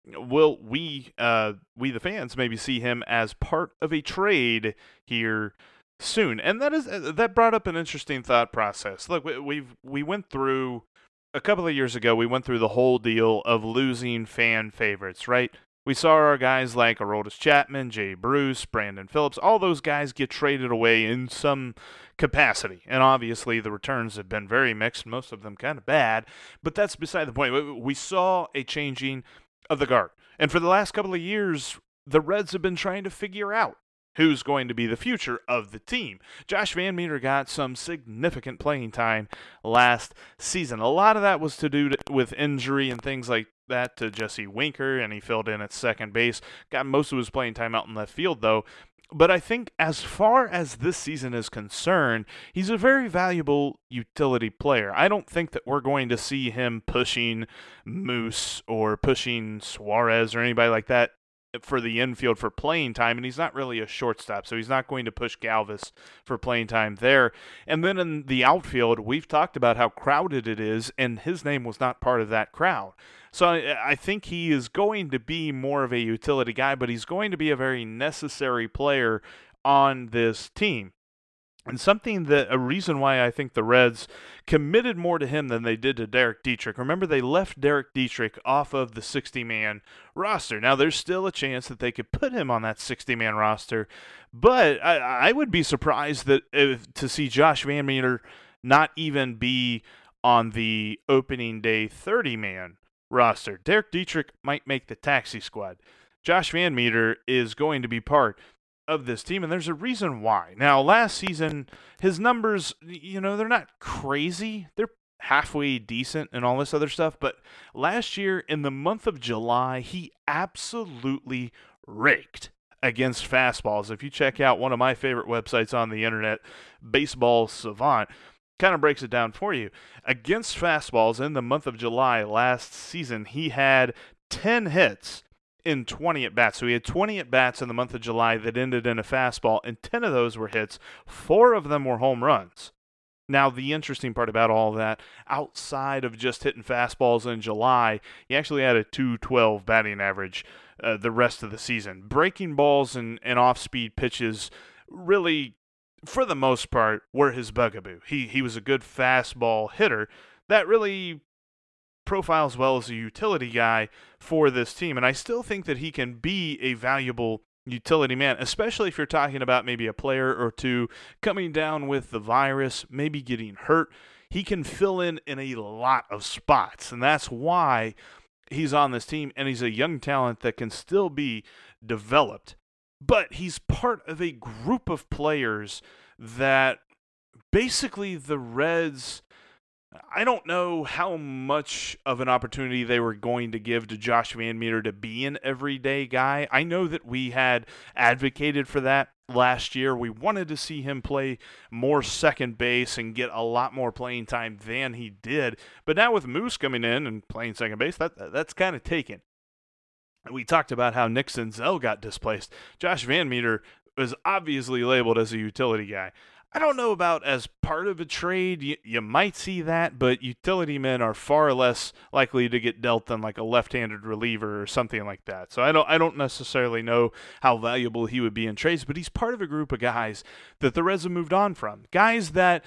Will 0.07 0.59
we, 0.61 1.13
uh, 1.17 1.53
we 1.75 1.89
the 1.91 1.99
fans, 1.99 2.37
maybe 2.37 2.57
see 2.57 2.79
him 2.79 3.03
as 3.07 3.33
part 3.33 3.71
of 3.81 3.91
a 3.91 4.01
trade 4.01 4.75
here 5.05 5.53
soon? 5.99 6.39
And 6.39 6.61
that 6.61 6.73
is 6.73 6.87
uh, 6.87 7.11
that 7.15 7.33
brought 7.33 7.53
up 7.53 7.67
an 7.67 7.75
interesting 7.75 8.21
thought 8.21 8.51
process. 8.51 9.09
Look, 9.09 9.23
we, 9.23 9.39
we've 9.39 9.75
we 9.83 10.03
went 10.03 10.29
through 10.29 10.83
a 11.33 11.41
couple 11.41 11.67
of 11.67 11.75
years 11.75 11.95
ago. 11.95 12.15
We 12.15 12.25
went 12.25 12.45
through 12.45 12.59
the 12.59 12.69
whole 12.69 12.97
deal 12.97 13.41
of 13.45 13.63
losing 13.63 14.25
fan 14.25 14.71
favorites, 14.71 15.27
right? 15.27 15.51
We 15.85 15.93
saw 15.93 16.13
our 16.13 16.37
guys 16.37 16.75
like 16.75 16.97
Aroldis 16.97 17.37
Chapman, 17.37 17.91
Jay 17.91 18.15
Bruce, 18.15 18.65
Brandon 18.65 19.07
Phillips, 19.07 19.37
all 19.37 19.59
those 19.59 19.81
guys 19.81 20.13
get 20.13 20.31
traded 20.31 20.71
away 20.71 21.05
in 21.05 21.29
some 21.29 21.75
capacity. 22.17 22.81
And 22.87 23.03
obviously, 23.03 23.59
the 23.59 23.71
returns 23.71 24.15
have 24.15 24.29
been 24.29 24.47
very 24.47 24.73
mixed, 24.73 25.05
most 25.05 25.31
of 25.31 25.43
them 25.43 25.55
kind 25.55 25.77
of 25.77 25.85
bad. 25.85 26.25
But 26.63 26.75
that's 26.75 26.95
beside 26.95 27.25
the 27.25 27.33
point. 27.33 27.81
We 27.81 27.93
saw 27.93 28.47
a 28.55 28.63
changing 28.63 29.23
of 29.69 29.79
the 29.79 29.85
guard. 29.85 30.11
And 30.37 30.51
for 30.51 30.59
the 30.59 30.67
last 30.67 30.91
couple 30.91 31.13
of 31.13 31.21
years, 31.21 31.79
the 32.05 32.21
Reds 32.21 32.51
have 32.51 32.61
been 32.61 32.75
trying 32.75 33.03
to 33.03 33.09
figure 33.09 33.53
out 33.53 33.77
who's 34.17 34.43
going 34.43 34.67
to 34.67 34.73
be 34.73 34.87
the 34.87 34.95
future 34.95 35.41
of 35.47 35.71
the 35.71 35.79
team. 35.79 36.19
Josh 36.47 36.73
Van 36.73 36.95
Meter 36.95 37.19
got 37.19 37.49
some 37.49 37.75
significant 37.75 38.59
playing 38.59 38.91
time 38.91 39.27
last 39.63 40.13
season. 40.37 40.79
A 40.79 40.87
lot 40.87 41.15
of 41.17 41.21
that 41.21 41.39
was 41.39 41.57
to 41.57 41.69
do 41.69 41.91
with 42.09 42.33
injury 42.33 42.89
and 42.89 43.01
things 43.01 43.27
like 43.27 43.47
that 43.67 43.97
to 43.97 44.11
Jesse 44.11 44.47
Winker, 44.47 44.99
and 44.99 45.11
he 45.11 45.19
filled 45.19 45.49
in 45.49 45.61
at 45.61 45.73
second 45.73 46.13
base. 46.13 46.39
Got 46.69 46.85
most 46.85 47.11
of 47.11 47.17
his 47.17 47.29
playing 47.29 47.55
time 47.55 47.75
out 47.75 47.87
in 47.87 47.95
left 47.95 48.13
field, 48.13 48.41
though. 48.41 48.63
But 49.11 49.29
I 49.29 49.39
think 49.39 49.71
as 49.77 50.01
far 50.01 50.47
as 50.47 50.77
this 50.77 50.97
season 50.97 51.33
is 51.33 51.49
concerned, 51.49 52.25
he's 52.53 52.69
a 52.69 52.77
very 52.77 53.07
valuable 53.07 53.79
utility 53.89 54.49
player. 54.49 54.91
I 54.95 55.07
don't 55.07 55.29
think 55.29 55.51
that 55.51 55.65
we're 55.65 55.81
going 55.81 56.09
to 56.09 56.17
see 56.17 56.49
him 56.49 56.81
pushing 56.85 57.47
Moose 57.85 58.63
or 58.67 58.97
pushing 58.97 59.61
Suarez 59.61 60.33
or 60.33 60.39
anybody 60.39 60.69
like 60.69 60.87
that 60.87 61.11
for 61.61 61.79
the 61.79 61.99
infield 61.99 62.37
for 62.37 62.49
playing 62.49 62.93
time, 62.93 63.17
and 63.17 63.25
he's 63.25 63.37
not 63.37 63.53
really 63.53 63.79
a 63.79 63.87
shortstop, 63.87 64.47
so 64.47 64.55
he's 64.55 64.69
not 64.69 64.87
going 64.87 65.05
to 65.05 65.11
push 65.11 65.37
Galvis 65.37 65.91
for 66.23 66.37
playing 66.37 66.67
time 66.67 66.95
there. 66.95 67.31
And 67.67 67.83
then 67.83 67.97
in 67.97 68.23
the 68.23 68.43
outfield, 68.43 68.99
we've 68.99 69.27
talked 69.27 69.55
about 69.55 69.77
how 69.77 69.89
crowded 69.89 70.47
it 70.47 70.59
is, 70.59 70.91
and 70.97 71.19
his 71.19 71.45
name 71.45 71.63
was 71.63 71.79
not 71.79 72.01
part 72.01 72.21
of 72.21 72.29
that 72.29 72.51
crowd. 72.51 72.93
So 73.31 73.47
I, 73.47 73.91
I 73.91 73.95
think 73.95 74.25
he 74.25 74.51
is 74.51 74.69
going 74.69 75.09
to 75.11 75.19
be 75.19 75.51
more 75.51 75.83
of 75.83 75.91
a 75.91 75.99
utility 75.99 76.53
guy, 76.53 76.75
but 76.75 76.89
he's 76.89 77.05
going 77.05 77.31
to 77.31 77.37
be 77.37 77.49
a 77.49 77.55
very 77.55 77.83
necessary 77.83 78.67
player 78.67 79.21
on 79.63 80.07
this 80.07 80.49
team. 80.49 80.93
And 81.67 81.79
something 81.79 82.25
that 82.25 82.47
a 82.51 82.59
reason 82.59 82.99
why 82.99 83.25
I 83.25 83.31
think 83.31 83.53
the 83.53 83.63
Reds 83.63 84.07
committed 84.45 84.97
more 84.97 85.17
to 85.17 85.25
him 85.25 85.47
than 85.47 85.63
they 85.63 85.75
did 85.75 85.97
to 85.97 86.05
Derek 86.05 86.43
Dietrich. 86.43 86.77
Remember, 86.77 87.07
they 87.07 87.21
left 87.21 87.59
Derek 87.59 87.91
Dietrich 87.91 88.37
off 88.45 88.73
of 88.73 88.93
the 88.93 89.01
60 89.01 89.43
man 89.43 89.81
roster. 90.13 90.61
Now, 90.61 90.75
there's 90.75 90.95
still 90.95 91.25
a 91.25 91.31
chance 91.31 91.67
that 91.67 91.79
they 91.79 91.91
could 91.91 92.11
put 92.11 92.33
him 92.33 92.51
on 92.51 92.61
that 92.61 92.79
60 92.79 93.15
man 93.15 93.33
roster, 93.33 93.87
but 94.31 94.83
I, 94.83 94.97
I, 94.97 95.31
would 95.31 95.49
be 95.49 95.63
surprised 95.63 96.27
that 96.27 96.43
if, 96.53 96.93
to 96.93 97.09
see 97.09 97.29
Josh 97.29 97.63
Van 97.63 97.85
Meter 97.87 98.21
not 98.61 98.91
even 98.95 99.35
be 99.35 99.81
on 100.23 100.51
the 100.51 100.99
opening 101.09 101.61
day 101.61 101.87
30 101.87 102.37
man 102.37 102.77
roster. 103.09 103.59
Derek 103.63 103.91
Dietrich 103.91 104.31
might 104.43 104.67
make 104.67 104.85
the 104.87 104.95
taxi 104.95 105.39
squad. 105.39 105.77
Josh 106.21 106.51
Van 106.51 106.73
Meter 106.73 107.17
is 107.27 107.53
going 107.53 107.81
to 107.83 107.87
be 107.87 108.01
part 108.01 108.39
of 108.87 109.05
this 109.05 109.23
team, 109.23 109.43
and 109.43 109.51
there's 109.51 109.67
a 109.67 109.73
reason 109.73 110.21
why. 110.21 110.53
Now, 110.57 110.81
last 110.81 111.17
season, 111.17 111.67
his 111.99 112.19
numbers, 112.19 112.73
you 112.81 113.21
know, 113.21 113.35
they're 113.37 113.47
not 113.47 113.79
crazy. 113.79 114.67
They're 114.75 114.89
halfway 115.19 115.79
decent 115.79 116.29
and 116.31 116.45
all 116.45 116.57
this 116.57 116.73
other 116.73 116.89
stuff, 116.89 117.17
but 117.19 117.37
last 117.73 118.17
year 118.17 118.39
in 118.39 118.61
the 118.61 118.71
month 118.71 119.07
of 119.07 119.19
July, 119.19 119.79
he 119.79 120.11
absolutely 120.27 121.51
raked 121.87 122.51
against 122.83 123.29
fastballs. 123.29 123.89
If 123.89 124.03
you 124.03 124.09
check 124.09 124.39
out 124.39 124.59
one 124.59 124.71
of 124.71 124.79
my 124.79 124.93
favorite 124.93 125.27
websites 125.27 125.73
on 125.73 125.89
the 125.89 126.03
internet, 126.03 126.39
Baseball 126.87 127.47
Savant, 127.47 128.09
kind 128.59 128.75
of 128.75 128.81
breaks 128.81 129.01
it 129.01 129.09
down 129.09 129.31
for 129.31 129.53
you. 129.53 129.69
Against 130.05 130.57
fastballs 130.57 131.23
in 131.23 131.33
the 131.33 131.41
month 131.41 131.65
of 131.65 131.77
July 131.77 132.23
last 132.23 132.73
season, 132.73 133.25
he 133.25 133.49
had 133.49 133.93
10 134.29 134.67
hits 134.67 135.23
in 135.65 135.83
20 135.83 136.23
at 136.25 136.35
bats. 136.35 136.59
So 136.59 136.67
he 136.67 136.73
had 136.73 136.85
20 136.85 137.19
at 137.19 137.31
bats 137.31 137.61
in 137.61 137.67
the 137.67 137.73
month 137.73 137.93
of 137.93 138.01
July 138.01 138.37
that 138.37 138.55
ended 138.55 138.87
in 138.87 138.99
a 138.99 139.03
fastball, 139.03 139.59
and 139.63 139.81
10 139.81 140.03
of 140.03 140.13
those 140.13 140.37
were 140.37 140.47
hits. 140.47 140.79
Four 141.05 141.53
of 141.53 141.69
them 141.69 141.85
were 141.85 141.97
home 141.97 142.23
runs. 142.23 142.71
Now, 143.27 143.49
the 143.49 143.73
interesting 143.73 144.13
part 144.13 144.29
about 144.29 144.51
all 144.51 144.71
that, 144.73 145.01
outside 145.27 146.05
of 146.05 146.17
just 146.17 146.43
hitting 146.43 146.63
fastballs 146.63 147.25
in 147.25 147.41
July, 147.41 147.99
he 148.27 148.35
actually 148.35 148.61
had 148.61 148.75
a 148.75 148.83
212 148.83 149.65
batting 149.65 149.99
average 149.99 150.45
uh, 150.83 150.97
the 150.97 151.09
rest 151.09 151.41
of 151.41 151.49
the 151.49 151.57
season. 151.57 152.03
Breaking 152.07 152.55
balls 152.55 152.95
and, 152.95 153.19
and 153.23 153.39
off 153.39 153.57
speed 153.57 153.95
pitches 153.95 154.51
really, 154.87 155.55
for 156.05 156.23
the 156.23 156.35
most 156.35 156.69
part, 156.69 157.01
were 157.11 157.31
his 157.31 157.49
bugaboo. 157.49 158.01
He, 158.05 158.27
he 158.27 158.43
was 158.43 158.55
a 158.55 158.61
good 158.61 158.81
fastball 158.81 159.71
hitter 159.71 160.07
that 160.47 160.67
really 160.67 161.21
profiles 162.05 162.57
well 162.57 162.77
as 162.77 162.89
a 162.89 162.95
utility 162.95 163.49
guy 163.49 163.89
for 164.19 164.49
this 164.49 164.73
team. 164.73 164.97
And 164.97 165.05
I 165.05 165.11
still 165.11 165.43
think 165.43 165.65
that 165.65 165.79
he 165.79 165.91
can 165.91 166.15
be 166.15 166.59
a 166.61 166.73
valuable 166.73 167.41
utility 167.65 168.15
man, 168.15 168.37
especially 168.39 168.89
if 168.89 168.97
you're 168.97 169.07
talking 169.07 169.41
about 169.41 169.65
maybe 169.65 169.87
a 169.87 169.93
player 169.93 170.33
or 170.33 170.51
two 170.51 170.87
coming 171.21 171.51
down 171.51 171.87
with 171.87 172.11
the 172.11 172.19
virus, 172.19 172.85
maybe 172.89 173.21
getting 173.21 173.55
hurt. 173.55 173.89
He 174.29 174.43
can 174.43 174.63
fill 174.63 175.01
in 175.01 175.19
in 175.25 175.39
a 175.39 175.55
lot 175.55 176.05
of 176.09 176.23
spots, 176.23 176.91
and 176.91 177.01
that's 177.01 177.31
why 177.31 177.95
he's 178.49 178.73
on 178.73 178.91
this 178.91 179.05
team. 179.05 179.31
And 179.35 179.47
he's 179.47 179.61
a 179.61 179.71
young 179.71 179.99
talent 179.99 180.41
that 180.41 180.57
can 180.57 180.69
still 180.69 181.09
be 181.09 181.43
developed. 181.85 182.55
But 183.01 183.33
he's 183.33 183.59
part 183.59 184.07
of 184.07 184.21
a 184.21 184.31
group 184.31 184.89
of 184.89 185.09
players 185.09 185.81
that 186.17 186.79
basically 187.51 188.15
the 188.15 188.39
Reds 188.39 189.21
I 190.15 190.23
don't 190.23 190.45
know 190.45 190.83
how 190.83 191.17
much 191.17 191.97
of 192.05 192.19
an 192.19 192.29
opportunity 192.29 192.83
they 192.83 192.99
were 192.99 193.13
going 193.13 193.51
to 193.51 193.59
give 193.59 193.87
to 193.87 193.97
Josh 193.97 194.33
Van 194.33 194.57
Meter 194.57 194.81
to 194.81 194.91
be 194.91 195.25
an 195.25 195.37
everyday 195.43 196.07
guy. 196.07 196.47
I 196.51 196.63
know 196.63 196.87
that 196.87 197.05
we 197.05 197.31
had 197.31 197.65
advocated 197.95 198.67
for 198.67 198.81
that 198.81 199.09
last 199.27 199.75
year. 199.75 199.95
We 199.95 200.09
wanted 200.09 200.47
to 200.49 200.57
see 200.57 200.81
him 200.81 201.01
play 201.01 201.37
more 201.71 202.01
second 202.01 202.57
base 202.57 202.97
and 202.97 203.15
get 203.15 203.29
a 203.33 203.41
lot 203.41 203.73
more 203.73 203.91
playing 203.91 204.25
time 204.25 204.57
than 204.65 204.93
he 204.93 205.09
did. 205.09 205.57
But 205.85 205.97
now 205.97 206.13
with 206.13 206.27
Moose 206.27 206.57
coming 206.57 206.83
in 206.83 207.07
and 207.07 207.27
playing 207.27 207.55
second 207.55 207.79
base, 207.79 207.97
that 207.97 208.31
that's 208.31 208.53
kind 208.53 208.75
of 208.75 208.83
taken. 208.83 209.21
We 210.31 210.43
talked 210.43 210.71
about 210.71 210.95
how 210.95 211.07
Nick 211.07 211.27
Senzel 211.27 211.79
got 211.79 212.01
displaced. 212.01 212.51
Josh 212.79 213.05
Van 213.05 213.29
Meter 213.29 213.61
was 213.97 214.15
obviously 214.25 214.83
labeled 214.83 215.17
as 215.17 215.31
a 215.33 215.37
utility 215.37 215.85
guy. 215.85 216.11
I 216.55 216.59
don't 216.59 216.77
know 216.77 216.91
about 216.91 217.25
as 217.25 217.47
part 217.61 217.85
of 217.85 217.99
a 217.99 218.05
trade. 218.05 218.63
You, 218.63 218.77
you 218.81 219.01
might 219.01 219.35
see 219.35 219.61
that, 219.63 219.99
but 219.99 220.23
utility 220.23 220.79
men 220.79 221.01
are 221.01 221.13
far 221.13 221.53
less 221.53 221.91
likely 222.13 222.47
to 222.47 222.61
get 222.61 222.81
dealt 222.81 223.07
than 223.07 223.19
like 223.19 223.37
a 223.37 223.43
left-handed 223.43 224.05
reliever 224.05 224.61
or 224.61 224.65
something 224.65 225.05
like 225.05 225.25
that. 225.25 225.51
So 225.51 225.61
I 225.61 225.73
don't 225.73 225.89
I 225.89 225.97
don't 225.97 226.15
necessarily 226.15 226.81
know 226.81 227.11
how 227.41 227.57
valuable 227.57 228.05
he 228.05 228.21
would 228.21 228.33
be 228.33 228.47
in 228.47 228.55
trades, 228.55 228.85
but 228.85 228.95
he's 228.95 229.09
part 229.09 229.33
of 229.33 229.41
a 229.41 229.47
group 229.47 229.73
of 229.73 229.81
guys 229.81 230.23
that 230.61 230.75
the 230.75 230.81
Reds 230.81 231.03
have 231.03 231.11
moved 231.11 231.33
on 231.33 231.55
from. 231.55 231.83
Guys 231.91 232.31
that 232.31 232.63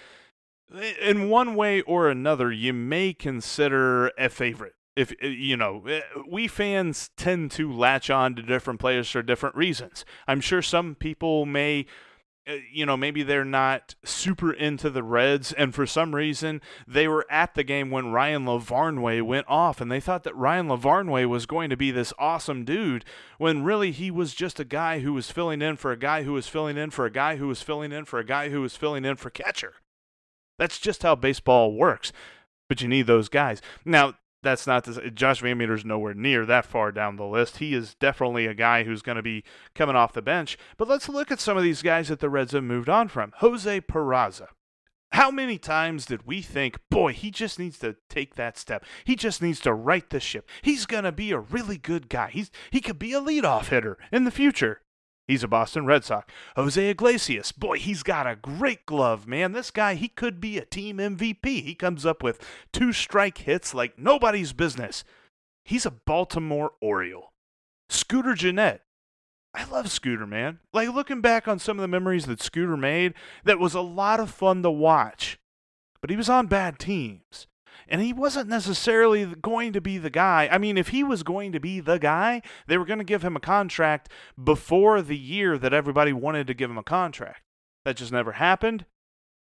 in 1.00 1.30
one 1.30 1.54
way 1.54 1.80
or 1.80 2.10
another 2.10 2.52
you 2.52 2.74
may 2.74 3.14
consider 3.14 4.08
a 4.18 4.28
favorite 4.28 4.74
if 4.96 5.14
you 5.22 5.56
know 5.56 5.82
we 6.28 6.46
fans 6.46 7.08
tend 7.16 7.50
to 7.50 7.72
latch 7.72 8.10
on 8.10 8.34
to 8.34 8.42
different 8.42 8.78
players 8.78 9.08
for 9.08 9.22
different 9.22 9.56
reasons 9.56 10.04
i'm 10.26 10.42
sure 10.42 10.60
some 10.60 10.94
people 10.94 11.46
may 11.46 11.86
Uh, 12.48 12.54
you 12.72 12.86
know, 12.86 12.96
maybe 12.96 13.22
they're 13.22 13.44
not 13.44 13.94
super 14.04 14.52
into 14.52 14.88
the 14.88 15.02
Reds, 15.02 15.52
and 15.52 15.74
for 15.74 15.86
some 15.86 16.14
reason 16.14 16.60
they 16.86 17.06
were 17.06 17.26
at 17.30 17.54
the 17.54 17.64
game 17.64 17.90
when 17.90 18.12
Ryan 18.12 18.44
Lavarnway 18.44 19.22
went 19.22 19.46
off, 19.48 19.80
and 19.80 19.92
they 19.92 20.00
thought 20.00 20.24
that 20.24 20.36
Ryan 20.36 20.68
Lavarnway 20.68 21.28
was 21.28 21.46
going 21.46 21.68
to 21.70 21.76
be 21.76 21.90
this 21.90 22.12
awesome 22.18 22.64
dude, 22.64 23.04
when 23.36 23.64
really 23.64 23.90
he 23.90 24.10
was 24.10 24.34
just 24.34 24.58
a 24.58 24.64
guy 24.64 25.00
who 25.00 25.12
was 25.12 25.30
filling 25.30 25.60
in 25.60 25.76
for 25.76 25.92
a 25.92 25.98
guy 25.98 26.22
who 26.22 26.32
was 26.32 26.48
filling 26.48 26.76
in 26.78 26.90
for 26.90 27.04
a 27.04 27.10
guy 27.10 27.36
who 27.36 27.48
was 27.48 27.60
filling 27.60 27.92
in 27.92 28.04
for 28.04 28.18
a 28.18 28.24
guy 28.24 28.48
who 28.48 28.62
was 28.62 28.76
filling 28.76 29.04
in 29.04 29.16
for 29.16 29.28
catcher. 29.30 29.74
That's 30.58 30.78
just 30.78 31.02
how 31.02 31.14
baseball 31.14 31.74
works. 31.74 32.12
But 32.68 32.80
you 32.80 32.88
need 32.88 33.06
those 33.06 33.28
guys. 33.28 33.62
Now, 33.84 34.14
that's 34.42 34.66
not 34.66 34.84
Josh 35.14 35.42
VanMeter's 35.42 35.84
nowhere 35.84 36.14
near 36.14 36.46
that 36.46 36.64
far 36.64 36.92
down 36.92 37.16
the 37.16 37.26
list. 37.26 37.58
He 37.58 37.74
is 37.74 37.94
definitely 37.94 38.46
a 38.46 38.54
guy 38.54 38.84
who's 38.84 39.02
going 39.02 39.16
to 39.16 39.22
be 39.22 39.44
coming 39.74 39.96
off 39.96 40.12
the 40.12 40.22
bench. 40.22 40.56
But 40.76 40.88
let's 40.88 41.08
look 41.08 41.30
at 41.30 41.40
some 41.40 41.56
of 41.56 41.62
these 41.62 41.82
guys 41.82 42.08
that 42.08 42.20
the 42.20 42.30
Reds 42.30 42.52
have 42.52 42.64
moved 42.64 42.88
on 42.88 43.08
from. 43.08 43.32
Jose 43.38 43.80
Peraza. 43.82 44.48
How 45.12 45.30
many 45.30 45.56
times 45.56 46.04
did 46.04 46.26
we 46.26 46.42
think, 46.42 46.78
boy, 46.90 47.14
he 47.14 47.30
just 47.30 47.58
needs 47.58 47.78
to 47.78 47.96
take 48.10 48.34
that 48.34 48.58
step. 48.58 48.84
He 49.04 49.16
just 49.16 49.40
needs 49.40 49.58
to 49.60 49.72
right 49.72 50.08
the 50.08 50.20
ship. 50.20 50.48
He's 50.60 50.84
going 50.84 51.04
to 51.04 51.12
be 51.12 51.32
a 51.32 51.38
really 51.38 51.78
good 51.78 52.08
guy. 52.08 52.28
He's 52.30 52.50
he 52.70 52.80
could 52.80 52.98
be 52.98 53.14
a 53.14 53.20
leadoff 53.20 53.68
hitter 53.68 53.96
in 54.12 54.24
the 54.24 54.30
future. 54.30 54.82
He's 55.28 55.44
a 55.44 55.48
Boston 55.48 55.84
Red 55.84 56.04
Sox. 56.04 56.32
Jose 56.56 56.88
Iglesias, 56.88 57.52
boy, 57.52 57.78
he's 57.78 58.02
got 58.02 58.26
a 58.26 58.34
great 58.34 58.86
glove, 58.86 59.26
man. 59.26 59.52
This 59.52 59.70
guy, 59.70 59.94
he 59.94 60.08
could 60.08 60.40
be 60.40 60.56
a 60.56 60.64
team 60.64 60.96
MVP. 60.96 61.44
He 61.44 61.74
comes 61.74 62.06
up 62.06 62.22
with 62.22 62.42
two 62.72 62.94
strike 62.94 63.38
hits 63.38 63.74
like 63.74 63.98
nobody's 63.98 64.54
business. 64.54 65.04
He's 65.66 65.84
a 65.84 65.90
Baltimore 65.90 66.72
Oriole. 66.80 67.34
Scooter 67.90 68.34
Gennett. 68.34 68.80
I 69.52 69.64
love 69.64 69.90
Scooter, 69.90 70.26
man. 70.26 70.60
Like 70.72 70.94
looking 70.94 71.20
back 71.20 71.46
on 71.46 71.58
some 71.58 71.78
of 71.78 71.82
the 71.82 71.88
memories 71.88 72.24
that 72.24 72.40
Scooter 72.40 72.76
made, 72.76 73.12
that 73.44 73.58
was 73.58 73.74
a 73.74 73.82
lot 73.82 74.20
of 74.20 74.30
fun 74.30 74.62
to 74.62 74.70
watch. 74.70 75.38
But 76.00 76.08
he 76.08 76.16
was 76.16 76.30
on 76.30 76.46
bad 76.46 76.78
teams 76.78 77.48
and 77.88 78.00
he 78.00 78.12
wasn't 78.12 78.48
necessarily 78.48 79.24
going 79.26 79.72
to 79.72 79.80
be 79.80 79.98
the 79.98 80.10
guy. 80.10 80.48
I 80.50 80.58
mean, 80.58 80.76
if 80.76 80.88
he 80.88 81.02
was 81.02 81.22
going 81.22 81.52
to 81.52 81.60
be 81.60 81.80
the 81.80 81.98
guy, 81.98 82.42
they 82.66 82.78
were 82.78 82.84
going 82.84 82.98
to 82.98 83.04
give 83.04 83.22
him 83.22 83.36
a 83.36 83.40
contract 83.40 84.08
before 84.42 85.02
the 85.02 85.16
year 85.16 85.58
that 85.58 85.72
everybody 85.72 86.12
wanted 86.12 86.46
to 86.46 86.54
give 86.54 86.70
him 86.70 86.78
a 86.78 86.82
contract. 86.82 87.42
That 87.84 87.96
just 87.96 88.12
never 88.12 88.32
happened. 88.32 88.84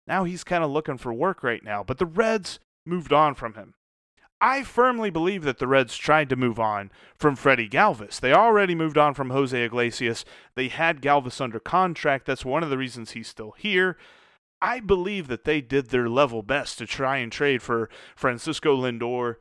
Now 0.08 0.24
he's 0.24 0.44
kind 0.44 0.64
of 0.64 0.72
looking 0.72 0.98
for 0.98 1.14
work 1.14 1.44
right 1.44 1.64
now, 1.64 1.84
but 1.84 1.98
the 1.98 2.06
Reds 2.06 2.60
moved 2.86 3.12
on 3.12 3.36
from 3.36 3.56
him. 3.56 3.74
I 4.40 4.64
firmly 4.64 5.10
believe 5.10 5.44
that 5.44 5.58
the 5.58 5.68
Reds 5.68 5.98
tried 5.98 6.30
to 6.30 6.36
move 6.36 6.60
on 6.60 6.92
from 7.16 7.36
Freddie 7.36 7.68
Galvis. 7.68 8.20
They 8.20 8.34
already 8.34 8.76
moved 8.76 8.98
on 8.98 9.16
from 9.16 9.32
Jose 9.32 9.60
Iglesias. 9.60 10.26
They 10.56 10.68
had 10.68 11.02
Galvis 11.02 11.42
under 11.42 11.60
contract. 11.60 12.28
That's 12.28 12.46
one 12.46 12.64
of 12.64 12.70
the 12.70 12.78
reasons 12.78 13.12
he's 13.12 13.28
still 13.28 13.56
here. 13.58 13.98
I 14.62 14.80
believe 14.80 15.28
that 15.28 15.44
they 15.44 15.62
did 15.62 15.90
their 15.90 16.10
level 16.10 16.42
best 16.42 16.78
to 16.80 16.88
try 16.88 17.18
and 17.18 17.32
trade 17.32 17.62
for 17.62 17.90
Francisco 18.16 18.76
Lindor 18.76 19.36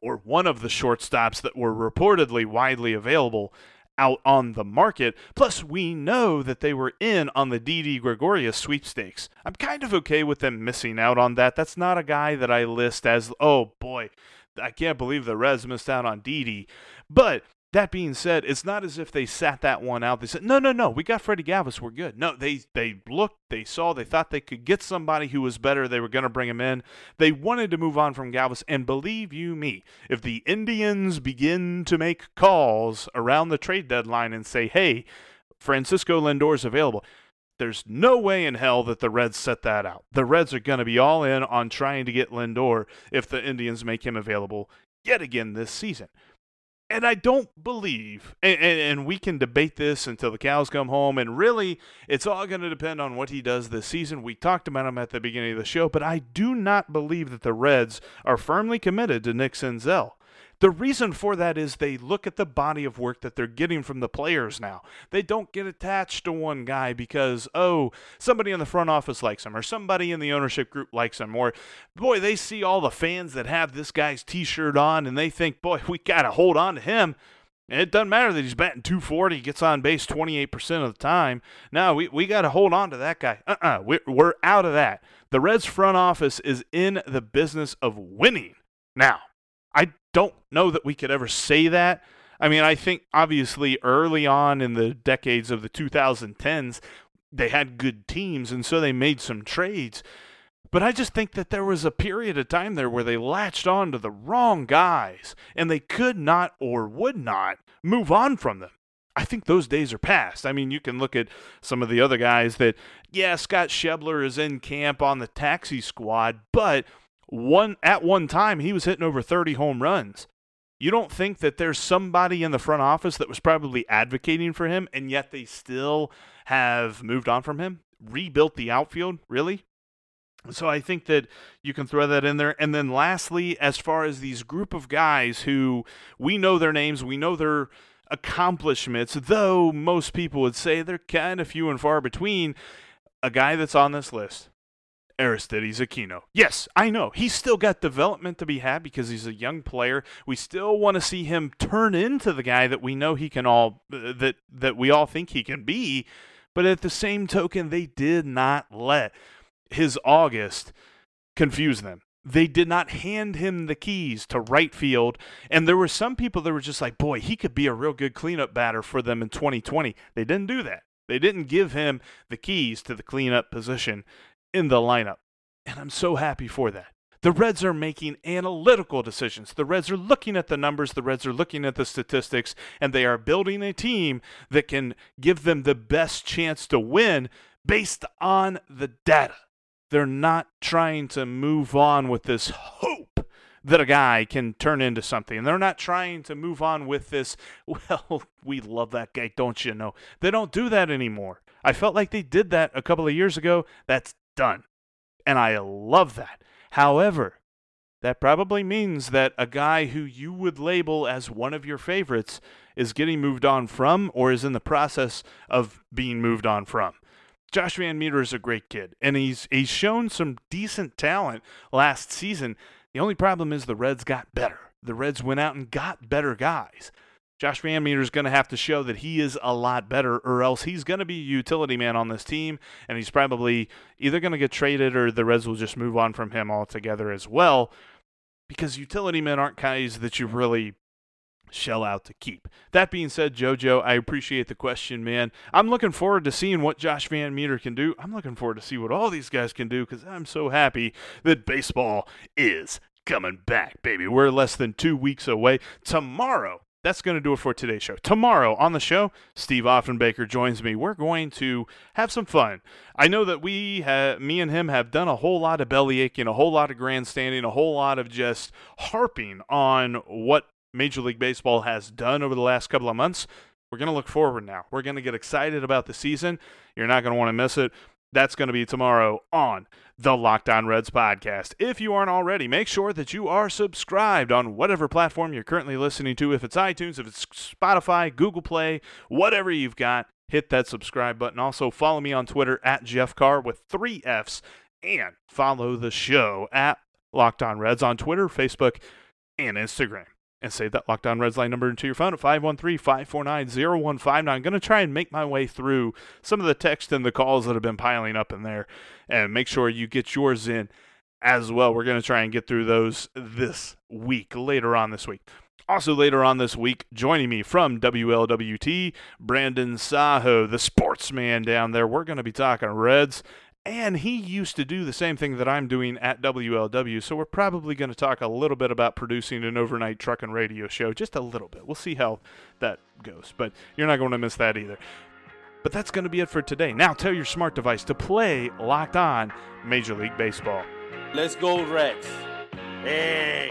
or 0.00 0.20
one 0.24 0.46
of 0.46 0.60
the 0.60 0.68
shortstops 0.68 1.40
that 1.42 1.56
were 1.56 1.74
reportedly 1.74 2.44
widely 2.44 2.92
available 2.92 3.54
out 3.96 4.20
on 4.24 4.52
the 4.54 4.64
market. 4.64 5.16
Plus, 5.34 5.62
we 5.62 5.94
know 5.94 6.42
that 6.42 6.60
they 6.60 6.74
were 6.74 6.94
in 7.00 7.30
on 7.34 7.48
the 7.48 7.60
Didi 7.60 7.98
Gregorius 7.98 8.56
sweepstakes. 8.56 9.28
I'm 9.44 9.54
kind 9.54 9.82
of 9.82 9.94
okay 9.94 10.24
with 10.24 10.40
them 10.40 10.64
missing 10.64 10.98
out 10.98 11.16
on 11.16 11.36
that. 11.36 11.56
That's 11.56 11.76
not 11.76 11.96
a 11.96 12.02
guy 12.02 12.34
that 12.34 12.50
I 12.50 12.64
list 12.64 13.06
as, 13.06 13.32
oh 13.40 13.72
boy, 13.78 14.10
I 14.60 14.70
can't 14.70 14.98
believe 14.98 15.24
the 15.24 15.36
Reds 15.36 15.66
missed 15.66 15.88
out 15.88 16.04
on 16.04 16.20
Didi. 16.20 16.68
But 17.08 17.44
that 17.74 17.90
being 17.90 18.14
said, 18.14 18.44
it's 18.44 18.64
not 18.64 18.84
as 18.84 18.98
if 18.98 19.10
they 19.10 19.26
sat 19.26 19.60
that 19.60 19.82
one 19.82 20.04
out. 20.04 20.20
They 20.20 20.28
said, 20.28 20.44
"No, 20.44 20.60
no, 20.60 20.70
no, 20.70 20.88
we 20.88 21.02
got 21.02 21.20
Freddie 21.20 21.42
Galvis, 21.42 21.80
we're 21.80 21.90
good." 21.90 22.16
No, 22.16 22.34
they 22.36 22.60
they 22.72 23.00
looked, 23.08 23.36
they 23.50 23.64
saw, 23.64 23.92
they 23.92 24.04
thought 24.04 24.30
they 24.30 24.40
could 24.40 24.64
get 24.64 24.80
somebody 24.80 25.26
who 25.28 25.42
was 25.42 25.58
better. 25.58 25.88
They 25.88 25.98
were 25.98 26.08
going 26.08 26.22
to 26.22 26.28
bring 26.28 26.48
him 26.48 26.60
in. 26.60 26.84
They 27.18 27.32
wanted 27.32 27.72
to 27.72 27.76
move 27.76 27.98
on 27.98 28.14
from 28.14 28.32
Galvis, 28.32 28.62
and 28.68 28.86
believe 28.86 29.32
you 29.32 29.56
me, 29.56 29.82
if 30.08 30.22
the 30.22 30.44
Indians 30.46 31.18
begin 31.18 31.84
to 31.86 31.98
make 31.98 32.34
calls 32.36 33.08
around 33.14 33.48
the 33.48 33.58
trade 33.58 33.88
deadline 33.88 34.32
and 34.32 34.46
say, 34.46 34.68
"Hey, 34.68 35.04
Francisco 35.58 36.20
Lindor's 36.20 36.64
available," 36.64 37.04
there's 37.58 37.82
no 37.88 38.16
way 38.16 38.46
in 38.46 38.54
hell 38.54 38.84
that 38.84 39.00
the 39.00 39.10
Reds 39.10 39.36
set 39.36 39.62
that 39.62 39.84
out. 39.84 40.04
The 40.12 40.24
Reds 40.24 40.54
are 40.54 40.60
going 40.60 40.78
to 40.78 40.84
be 40.84 40.98
all 40.98 41.24
in 41.24 41.42
on 41.42 41.70
trying 41.70 42.06
to 42.06 42.12
get 42.12 42.30
Lindor 42.30 42.86
if 43.10 43.26
the 43.26 43.44
Indians 43.44 43.84
make 43.84 44.06
him 44.06 44.16
available 44.16 44.70
yet 45.04 45.20
again 45.20 45.52
this 45.52 45.70
season 45.70 46.08
and 46.90 47.06
I 47.06 47.14
don't 47.14 47.48
believe, 47.62 48.34
and, 48.42 48.60
and, 48.60 48.80
and, 48.80 49.06
we 49.06 49.18
can 49.18 49.38
debate 49.38 49.76
this 49.76 50.06
until 50.06 50.30
the 50.30 50.38
cows 50.38 50.68
come 50.68 50.88
home, 50.88 51.16
and 51.18 51.38
really, 51.38 51.80
it's 52.08 52.26
all 52.26 52.46
going 52.46 52.60
to 52.60 52.68
depend 52.68 53.00
on 53.00 53.16
what 53.16 53.30
he 53.30 53.40
does 53.40 53.70
this 53.70 53.86
season. 53.86 54.22
We 54.22 54.34
talked 54.34 54.68
about 54.68 54.86
him 54.86 54.98
at 54.98 55.10
the 55.10 55.20
beginning 55.20 55.52
of 55.52 55.58
the 55.58 55.64
show, 55.64 55.88
but 55.88 56.02
I 56.02 56.18
do 56.18 56.54
not 56.54 56.92
believe 56.92 57.30
that 57.30 57.42
the 57.42 57.54
Reds 57.54 58.00
are 58.24 58.36
firmly 58.36 58.78
committed 58.78 59.24
to 59.24 59.34
Nick 59.34 59.54
Senzel. 59.54 60.12
The 60.64 60.70
reason 60.70 61.12
for 61.12 61.36
that 61.36 61.58
is 61.58 61.76
they 61.76 61.98
look 61.98 62.26
at 62.26 62.36
the 62.36 62.46
body 62.46 62.86
of 62.86 62.98
work 62.98 63.20
that 63.20 63.36
they're 63.36 63.46
getting 63.46 63.82
from 63.82 64.00
the 64.00 64.08
players 64.08 64.58
now. 64.58 64.80
They 65.10 65.20
don't 65.20 65.52
get 65.52 65.66
attached 65.66 66.24
to 66.24 66.32
one 66.32 66.64
guy 66.64 66.94
because, 66.94 67.46
oh, 67.54 67.92
somebody 68.18 68.50
in 68.50 68.60
the 68.60 68.64
front 68.64 68.88
office 68.88 69.22
likes 69.22 69.44
him 69.44 69.54
or 69.54 69.60
somebody 69.60 70.10
in 70.10 70.20
the 70.20 70.32
ownership 70.32 70.70
group 70.70 70.88
likes 70.90 71.20
him. 71.20 71.36
Or, 71.36 71.52
boy, 71.94 72.18
they 72.18 72.34
see 72.34 72.62
all 72.62 72.80
the 72.80 72.90
fans 72.90 73.34
that 73.34 73.44
have 73.44 73.74
this 73.74 73.90
guy's 73.90 74.22
t 74.22 74.42
shirt 74.42 74.78
on 74.78 75.06
and 75.06 75.18
they 75.18 75.28
think, 75.28 75.60
boy, 75.60 75.82
we 75.86 75.98
got 75.98 76.22
to 76.22 76.30
hold 76.30 76.56
on 76.56 76.76
to 76.76 76.80
him. 76.80 77.14
It 77.68 77.92
doesn't 77.92 78.08
matter 78.08 78.32
that 78.32 78.40
he's 78.40 78.54
batting 78.54 78.80
240, 78.80 79.42
gets 79.42 79.60
on 79.60 79.82
base 79.82 80.06
28% 80.06 80.82
of 80.82 80.94
the 80.94 80.98
time. 80.98 81.42
No, 81.72 81.94
we, 81.94 82.08
we 82.08 82.26
got 82.26 82.40
to 82.40 82.48
hold 82.48 82.72
on 82.72 82.88
to 82.88 82.96
that 82.96 83.20
guy. 83.20 83.40
Uh 83.46 83.56
uh-uh, 83.60 83.68
uh, 83.68 83.82
we 83.82 83.98
we're 84.06 84.32
out 84.42 84.64
of 84.64 84.72
that. 84.72 85.04
The 85.28 85.40
Reds 85.40 85.66
front 85.66 85.98
office 85.98 86.40
is 86.40 86.64
in 86.72 87.02
the 87.06 87.20
business 87.20 87.76
of 87.82 87.98
winning. 87.98 88.54
Now, 88.96 89.18
don't 90.14 90.32
know 90.50 90.70
that 90.70 90.86
we 90.86 90.94
could 90.94 91.10
ever 91.10 91.28
say 91.28 91.68
that. 91.68 92.02
I 92.40 92.48
mean, 92.48 92.62
I 92.62 92.74
think 92.74 93.02
obviously 93.12 93.78
early 93.82 94.26
on 94.26 94.62
in 94.62 94.72
the 94.72 94.94
decades 94.94 95.50
of 95.50 95.60
the 95.60 95.68
2010s, 95.68 96.80
they 97.30 97.48
had 97.50 97.76
good 97.76 98.08
teams, 98.08 98.50
and 98.50 98.64
so 98.64 98.80
they 98.80 98.92
made 98.92 99.20
some 99.20 99.42
trades. 99.42 100.02
But 100.70 100.82
I 100.82 100.92
just 100.92 101.14
think 101.14 101.32
that 101.32 101.50
there 101.50 101.64
was 101.64 101.84
a 101.84 101.90
period 101.90 102.38
of 102.38 102.48
time 102.48 102.74
there 102.74 102.90
where 102.90 103.04
they 103.04 103.16
latched 103.16 103.66
on 103.66 103.92
to 103.92 103.98
the 103.98 104.10
wrong 104.10 104.66
guys 104.66 105.36
and 105.54 105.70
they 105.70 105.78
could 105.78 106.16
not 106.16 106.54
or 106.58 106.88
would 106.88 107.16
not 107.16 107.58
move 107.82 108.10
on 108.10 108.36
from 108.36 108.58
them. 108.58 108.70
I 109.14 109.24
think 109.24 109.44
those 109.44 109.68
days 109.68 109.92
are 109.92 109.98
past. 109.98 110.44
I 110.44 110.52
mean, 110.52 110.72
you 110.72 110.80
can 110.80 110.98
look 110.98 111.14
at 111.14 111.28
some 111.60 111.80
of 111.80 111.88
the 111.88 112.00
other 112.00 112.16
guys 112.16 112.56
that, 112.56 112.74
yeah, 113.12 113.36
Scott 113.36 113.68
Schebler 113.68 114.26
is 114.26 114.36
in 114.36 114.58
camp 114.58 115.00
on 115.00 115.20
the 115.20 115.28
taxi 115.28 115.80
squad, 115.80 116.40
but 116.50 116.84
one 117.28 117.76
at 117.82 118.02
one 118.02 118.28
time 118.28 118.60
he 118.60 118.72
was 118.72 118.84
hitting 118.84 119.04
over 119.04 119.22
30 119.22 119.54
home 119.54 119.82
runs. 119.82 120.26
You 120.78 120.90
don't 120.90 121.10
think 121.10 121.38
that 121.38 121.56
there's 121.56 121.78
somebody 121.78 122.42
in 122.42 122.50
the 122.50 122.58
front 122.58 122.82
office 122.82 123.16
that 123.16 123.28
was 123.28 123.40
probably 123.40 123.88
advocating 123.88 124.52
for 124.52 124.66
him 124.68 124.88
and 124.92 125.10
yet 125.10 125.30
they 125.30 125.44
still 125.44 126.10
have 126.46 127.02
moved 127.02 127.28
on 127.28 127.42
from 127.42 127.58
him? 127.58 127.80
Rebuilt 128.04 128.56
the 128.56 128.70
outfield? 128.70 129.18
Really? 129.28 129.64
So 130.50 130.68
I 130.68 130.80
think 130.80 131.06
that 131.06 131.26
you 131.62 131.72
can 131.72 131.86
throw 131.86 132.06
that 132.06 132.24
in 132.24 132.36
there. 132.36 132.54
And 132.60 132.74
then 132.74 132.90
lastly, 132.90 133.58
as 133.60 133.78
far 133.78 134.04
as 134.04 134.20
these 134.20 134.42
group 134.42 134.74
of 134.74 134.88
guys 134.88 135.42
who 135.42 135.84
we 136.18 136.36
know 136.36 136.58
their 136.58 136.72
names, 136.72 137.02
we 137.02 137.16
know 137.16 137.34
their 137.34 137.70
accomplishments, 138.10 139.14
though 139.14 139.72
most 139.72 140.12
people 140.12 140.42
would 140.42 140.56
say 140.56 140.82
they're 140.82 140.98
kind 140.98 141.40
of 141.40 141.48
few 141.48 141.70
and 141.70 141.80
far 141.80 142.02
between, 142.02 142.54
a 143.22 143.30
guy 143.30 143.56
that's 143.56 143.74
on 143.74 143.92
this 143.92 144.12
list, 144.12 144.50
Aristides 145.18 145.80
Aquino. 145.80 146.22
Yes, 146.32 146.68
I 146.74 146.90
know. 146.90 147.10
He's 147.14 147.34
still 147.34 147.56
got 147.56 147.80
development 147.80 148.38
to 148.38 148.46
be 148.46 148.58
had 148.58 148.82
because 148.82 149.08
he's 149.08 149.26
a 149.26 149.34
young 149.34 149.62
player. 149.62 150.02
We 150.26 150.36
still 150.36 150.78
want 150.78 150.96
to 150.96 151.00
see 151.00 151.24
him 151.24 151.52
turn 151.58 151.94
into 151.94 152.32
the 152.32 152.42
guy 152.42 152.66
that 152.66 152.82
we 152.82 152.94
know 152.94 153.14
he 153.14 153.28
can 153.28 153.46
all 153.46 153.84
uh, 153.92 154.12
that 154.18 154.36
that 154.52 154.76
we 154.76 154.90
all 154.90 155.06
think 155.06 155.30
he 155.30 155.44
can 155.44 155.64
be. 155.64 156.06
But 156.54 156.66
at 156.66 156.82
the 156.82 156.90
same 156.90 157.26
token, 157.26 157.70
they 157.70 157.86
did 157.86 158.26
not 158.26 158.66
let 158.70 159.12
his 159.70 159.98
August 160.04 160.72
confuse 161.36 161.82
them. 161.82 162.02
They 162.24 162.46
did 162.46 162.68
not 162.68 162.90
hand 162.90 163.36
him 163.36 163.66
the 163.66 163.74
keys 163.74 164.26
to 164.28 164.40
right 164.40 164.74
field. 164.74 165.18
And 165.50 165.68
there 165.68 165.76
were 165.76 165.88
some 165.88 166.16
people 166.16 166.40
that 166.42 166.52
were 166.52 166.60
just 166.60 166.80
like, 166.80 166.96
boy, 166.96 167.20
he 167.20 167.36
could 167.36 167.54
be 167.54 167.66
a 167.66 167.74
real 167.74 167.92
good 167.92 168.14
cleanup 168.14 168.54
batter 168.54 168.82
for 168.82 169.02
them 169.02 169.20
in 169.20 169.28
2020. 169.28 169.94
They 170.14 170.24
didn't 170.24 170.46
do 170.46 170.62
that. 170.62 170.84
They 171.06 171.18
didn't 171.18 171.48
give 171.48 171.72
him 171.72 172.00
the 172.30 172.38
keys 172.38 172.82
to 172.84 172.94
the 172.94 173.02
cleanup 173.02 173.50
position 173.50 174.04
in 174.54 174.68
the 174.68 174.76
lineup. 174.76 175.16
And 175.66 175.78
I'm 175.78 175.90
so 175.90 176.16
happy 176.16 176.48
for 176.48 176.70
that. 176.70 176.86
The 177.22 177.32
Reds 177.32 177.64
are 177.64 177.72
making 177.72 178.18
analytical 178.24 179.02
decisions. 179.02 179.54
The 179.54 179.64
Reds 179.64 179.90
are 179.90 179.96
looking 179.96 180.36
at 180.36 180.48
the 180.48 180.58
numbers, 180.58 180.92
the 180.92 181.02
Reds 181.02 181.24
are 181.24 181.32
looking 181.32 181.64
at 181.64 181.74
the 181.74 181.86
statistics, 181.86 182.54
and 182.82 182.92
they 182.92 183.06
are 183.06 183.16
building 183.16 183.62
a 183.62 183.72
team 183.72 184.20
that 184.50 184.68
can 184.68 184.94
give 185.18 185.42
them 185.42 185.62
the 185.62 185.74
best 185.74 186.26
chance 186.26 186.66
to 186.66 186.78
win 186.78 187.30
based 187.64 188.04
on 188.20 188.60
the 188.68 188.88
data. 189.06 189.36
They're 189.90 190.04
not 190.04 190.48
trying 190.60 191.08
to 191.08 191.24
move 191.24 191.74
on 191.74 192.08
with 192.08 192.24
this 192.24 192.50
hope 192.50 193.26
that 193.64 193.80
a 193.80 193.86
guy 193.86 194.26
can 194.28 194.52
turn 194.54 194.82
into 194.82 195.00
something. 195.00 195.44
They're 195.44 195.58
not 195.58 195.78
trying 195.78 196.22
to 196.24 196.34
move 196.34 196.60
on 196.60 196.86
with 196.86 197.08
this, 197.08 197.38
well, 197.66 198.22
we 198.44 198.60
love 198.60 198.90
that 198.90 199.14
guy, 199.14 199.32
don't 199.34 199.64
you 199.64 199.72
know? 199.72 199.94
They 200.20 200.30
don't 200.30 200.52
do 200.52 200.68
that 200.68 200.90
anymore. 200.90 201.40
I 201.64 201.72
felt 201.72 201.94
like 201.94 202.10
they 202.10 202.22
did 202.22 202.50
that 202.50 202.70
a 202.74 202.82
couple 202.82 203.08
of 203.08 203.14
years 203.14 203.38
ago. 203.38 203.64
That's 203.86 204.14
done. 204.34 204.64
And 205.26 205.38
I 205.38 205.58
love 205.58 206.16
that. 206.16 206.42
However, 206.72 207.40
that 208.02 208.20
probably 208.20 208.62
means 208.62 209.10
that 209.10 209.32
a 209.38 209.46
guy 209.46 209.86
who 209.86 210.00
you 210.00 210.32
would 210.32 210.58
label 210.58 211.08
as 211.08 211.30
one 211.30 211.54
of 211.54 211.64
your 211.64 211.78
favorites 211.78 212.40
is 212.76 212.92
getting 212.92 213.20
moved 213.20 213.44
on 213.44 213.66
from 213.66 214.10
or 214.12 214.30
is 214.30 214.44
in 214.44 214.52
the 214.52 214.60
process 214.60 215.22
of 215.48 215.82
being 215.92 216.20
moved 216.20 216.46
on 216.46 216.66
from. 216.66 216.94
Josh 217.50 217.76
Van 217.76 217.98
Meter 217.98 218.20
is 218.20 218.32
a 218.32 218.38
great 218.38 218.68
kid, 218.68 218.96
and 219.00 219.16
he's 219.16 219.46
he's 219.50 219.68
shown 219.68 220.10
some 220.10 220.38
decent 220.50 220.98
talent 220.98 221.42
last 221.72 222.10
season. 222.10 222.56
The 222.92 223.00
only 223.00 223.14
problem 223.14 223.52
is 223.52 223.64
the 223.64 223.76
Reds 223.76 224.04
got 224.04 224.34
better. 224.34 224.58
The 224.82 224.94
Reds 224.94 225.22
went 225.22 225.40
out 225.40 225.54
and 225.54 225.70
got 225.70 226.08
better 226.08 226.34
guys. 226.34 226.90
Josh 227.44 227.60
Van 227.60 227.82
Meter 227.82 228.00
is 228.00 228.08
going 228.08 228.24
to 228.24 228.30
have 228.30 228.48
to 228.48 228.56
show 228.56 228.82
that 228.84 228.96
he 228.96 229.20
is 229.20 229.38
a 229.42 229.52
lot 229.52 229.86
better, 229.86 230.16
or 230.16 230.42
else 230.42 230.62
he's 230.62 230.82
going 230.82 231.00
to 231.00 231.04
be 231.04 231.18
a 231.18 231.22
utility 231.22 231.76
man 231.76 231.94
on 231.94 232.08
this 232.08 232.24
team, 232.24 232.58
and 232.88 232.96
he's 232.96 233.10
probably 233.10 233.68
either 233.98 234.18
going 234.18 234.32
to 234.32 234.38
get 234.38 234.50
traded 234.50 234.96
or 234.96 235.12
the 235.12 235.26
Reds 235.26 235.46
will 235.46 235.54
just 235.54 235.76
move 235.76 235.94
on 235.94 236.14
from 236.14 236.30
him 236.30 236.50
altogether 236.50 237.12
as 237.12 237.28
well. 237.28 237.70
Because 238.48 238.78
utility 238.78 239.20
men 239.20 239.38
aren't 239.38 239.58
guys 239.58 239.98
that 239.98 240.18
you 240.18 240.26
really 240.26 240.72
shell 241.50 241.84
out 241.84 242.06
to 242.06 242.14
keep. 242.14 242.48
That 242.72 242.90
being 242.90 243.10
said, 243.10 243.36
JoJo, 243.36 243.84
I 243.84 243.92
appreciate 243.92 244.48
the 244.48 244.54
question, 244.54 245.04
man. 245.04 245.30
I'm 245.52 245.68
looking 245.68 245.92
forward 245.92 246.24
to 246.24 246.32
seeing 246.32 246.62
what 246.62 246.78
Josh 246.78 247.08
Van 247.08 247.34
Meter 247.34 247.58
can 247.58 247.74
do. 247.74 247.94
I'm 247.98 248.14
looking 248.14 248.36
forward 248.36 248.54
to 248.54 248.62
see 248.62 248.78
what 248.78 248.90
all 248.90 249.10
these 249.10 249.28
guys 249.28 249.52
can 249.52 249.68
do 249.68 249.84
because 249.84 250.02
I'm 250.02 250.24
so 250.24 250.48
happy 250.48 250.94
that 251.24 251.44
baseball 251.44 252.08
is 252.38 252.80
coming 253.04 253.40
back, 253.44 253.82
baby. 253.82 254.08
We're 254.08 254.30
less 254.30 254.56
than 254.56 254.72
two 254.72 254.96
weeks 254.96 255.28
away. 255.28 255.58
Tomorrow, 255.84 256.62
that's 256.84 257.00
going 257.00 257.16
to 257.16 257.20
do 257.20 257.32
it 257.32 257.38
for 257.38 257.54
today's 257.54 257.82
show. 257.82 257.96
Tomorrow 257.96 258.54
on 258.56 258.72
the 258.72 258.78
show, 258.78 259.10
Steve 259.34 259.64
Offenbaker 259.64 260.28
joins 260.28 260.62
me. 260.62 260.76
We're 260.76 260.94
going 260.94 261.30
to 261.30 261.66
have 261.94 262.12
some 262.12 262.26
fun. 262.26 262.60
I 262.94 263.08
know 263.08 263.24
that 263.24 263.40
we, 263.40 263.80
have, 263.80 264.20
me 264.20 264.38
and 264.38 264.50
him, 264.50 264.68
have 264.68 264.90
done 264.90 265.08
a 265.08 265.16
whole 265.16 265.40
lot 265.40 265.62
of 265.62 265.68
belly 265.70 266.00
aching, 266.00 266.26
a 266.26 266.34
whole 266.34 266.52
lot 266.52 266.70
of 266.70 266.76
grandstanding, 266.76 267.42
a 267.42 267.50
whole 267.50 267.74
lot 267.74 267.98
of 267.98 268.10
just 268.10 268.52
harping 268.78 269.40
on 269.48 269.94
what 270.06 270.46
Major 270.74 271.00
League 271.00 271.18
Baseball 271.18 271.62
has 271.62 271.90
done 271.90 272.22
over 272.22 272.34
the 272.34 272.42
last 272.42 272.68
couple 272.68 272.90
of 272.90 272.96
months. 272.96 273.26
We're 273.70 273.78
going 273.78 273.86
to 273.86 273.92
look 273.92 274.06
forward 274.06 274.44
now. 274.44 274.66
We're 274.70 274.82
going 274.82 274.96
to 274.96 275.02
get 275.02 275.14
excited 275.14 275.64
about 275.64 275.86
the 275.86 275.94
season. 275.94 276.38
You're 276.76 276.86
not 276.86 277.02
going 277.02 277.14
to 277.14 277.18
want 277.18 277.30
to 277.30 277.32
miss 277.32 277.56
it. 277.56 277.72
That's 278.14 278.36
going 278.36 278.46
to 278.46 278.52
be 278.52 278.64
tomorrow 278.64 279.24
on 279.32 279.66
the 279.98 280.16
Locked 280.16 280.48
On 280.48 280.66
Reds 280.66 280.88
podcast. 280.88 281.52
If 281.58 281.80
you 281.80 281.92
aren't 281.92 282.10
already, 282.10 282.46
make 282.46 282.68
sure 282.68 282.92
that 282.92 283.12
you 283.12 283.26
are 283.26 283.50
subscribed 283.50 284.30
on 284.30 284.54
whatever 284.54 284.86
platform 284.86 285.32
you're 285.32 285.42
currently 285.42 285.76
listening 285.76 286.14
to. 286.16 286.32
If 286.32 286.44
it's 286.44 286.54
iTunes, 286.54 287.00
if 287.00 287.08
it's 287.08 287.26
Spotify, 287.26 288.14
Google 288.14 288.40
Play, 288.40 288.80
whatever 289.08 289.50
you've 289.50 289.74
got, 289.74 290.06
hit 290.28 290.48
that 290.50 290.68
subscribe 290.68 291.18
button. 291.18 291.40
Also, 291.40 291.72
follow 291.72 292.00
me 292.00 292.12
on 292.12 292.24
Twitter 292.24 292.60
at 292.62 292.84
Jeff 292.84 293.16
Carr 293.16 293.40
with 293.40 293.62
three 293.68 294.00
F's 294.04 294.42
and 294.84 295.14
follow 295.28 295.74
the 295.74 295.90
show 295.90 296.48
at 296.52 296.78
Locked 297.12 297.42
On 297.42 297.58
Reds 297.58 297.82
on 297.82 297.96
Twitter, 297.96 298.28
Facebook, 298.28 298.76
and 299.38 299.56
Instagram 299.56 300.06
and 300.44 300.52
save 300.52 300.70
that 300.72 300.88
Locked 300.88 301.06
On 301.06 301.18
Reds 301.18 301.38
line 301.38 301.50
number 301.50 301.70
into 301.70 301.86
your 301.86 301.94
phone 301.94 302.12
at 302.12 302.20
513-549-0159. 302.20 304.28
I'm 304.28 304.42
going 304.42 304.52
to 304.52 304.60
try 304.60 304.82
and 304.82 304.92
make 304.92 305.10
my 305.10 305.24
way 305.24 305.46
through 305.46 305.94
some 306.22 306.38
of 306.38 306.44
the 306.46 306.54
text 306.54 306.92
and 306.92 307.02
the 307.04 307.10
calls 307.10 307.46
that 307.46 307.54
have 307.54 307.62
been 307.62 307.78
piling 307.78 308.14
up 308.14 308.32
in 308.32 308.42
there 308.42 308.66
and 309.08 309.32
make 309.32 309.48
sure 309.48 309.70
you 309.70 309.86
get 309.86 310.14
yours 310.14 310.46
in 310.46 310.68
as 311.22 311.50
well. 311.50 311.74
We're 311.74 311.84
going 311.84 312.00
to 312.00 312.06
try 312.06 312.22
and 312.22 312.30
get 312.30 312.46
through 312.46 312.66
those 312.66 313.08
this 313.14 313.76
week, 313.88 314.34
later 314.36 314.76
on 314.76 314.90
this 314.90 315.08
week. 315.08 315.22
Also, 315.66 315.94
later 315.94 316.22
on 316.22 316.36
this 316.36 316.54
week, 316.54 316.84
joining 316.92 317.30
me 317.30 317.42
from 317.42 317.80
WLWT, 317.80 318.92
Brandon 319.18 319.78
Saho, 319.78 320.46
the 320.46 320.58
sportsman 320.58 321.42
down 321.42 321.72
there. 321.72 321.86
We're 321.86 322.04
going 322.04 322.18
to 322.18 322.22
be 322.22 322.32
talking 322.32 322.68
Reds 322.68 323.22
and 323.66 323.98
he 323.98 324.16
used 324.16 324.56
to 324.56 324.64
do 324.64 324.84
the 324.84 324.92
same 324.92 325.16
thing 325.16 325.38
that 325.38 325.48
I'm 325.48 325.68
doing 325.68 325.96
at 325.98 326.20
WLW, 326.20 327.02
so 327.02 327.16
we're 327.16 327.24
probably 327.24 327.74
going 327.74 327.88
to 327.88 327.94
talk 327.94 328.20
a 328.20 328.28
little 328.28 328.56
bit 328.56 328.70
about 328.70 328.94
producing 328.94 329.42
an 329.42 329.56
overnight 329.56 329.98
truck 329.98 330.22
and 330.22 330.34
radio 330.34 330.68
show, 330.68 330.92
just 330.92 331.16
a 331.16 331.20
little 331.20 331.48
bit. 331.48 331.66
We'll 331.66 331.74
see 331.74 331.94
how 331.94 332.20
that 332.60 332.78
goes, 333.02 333.32
but 333.36 333.52
you're 333.76 333.86
not 333.86 333.98
going 333.98 334.10
to 334.10 334.18
miss 334.18 334.36
that 334.36 334.56
either. 334.56 334.78
But 335.62 335.72
that's 335.72 335.90
going 335.90 336.04
to 336.04 336.10
be 336.10 336.20
it 336.20 336.28
for 336.28 336.42
today. 336.42 336.74
Now 336.74 336.92
tell 336.92 337.12
your 337.12 337.24
smart 337.24 337.54
device 337.54 337.84
to 337.84 337.94
play 337.94 338.50
Locked 338.60 338.96
On 338.96 339.32
Major 339.64 339.94
League 339.94 340.16
Baseball. 340.18 340.62
Let's 341.14 341.36
go, 341.36 341.64
Reds. 341.64 342.06
Hey. 342.82 343.50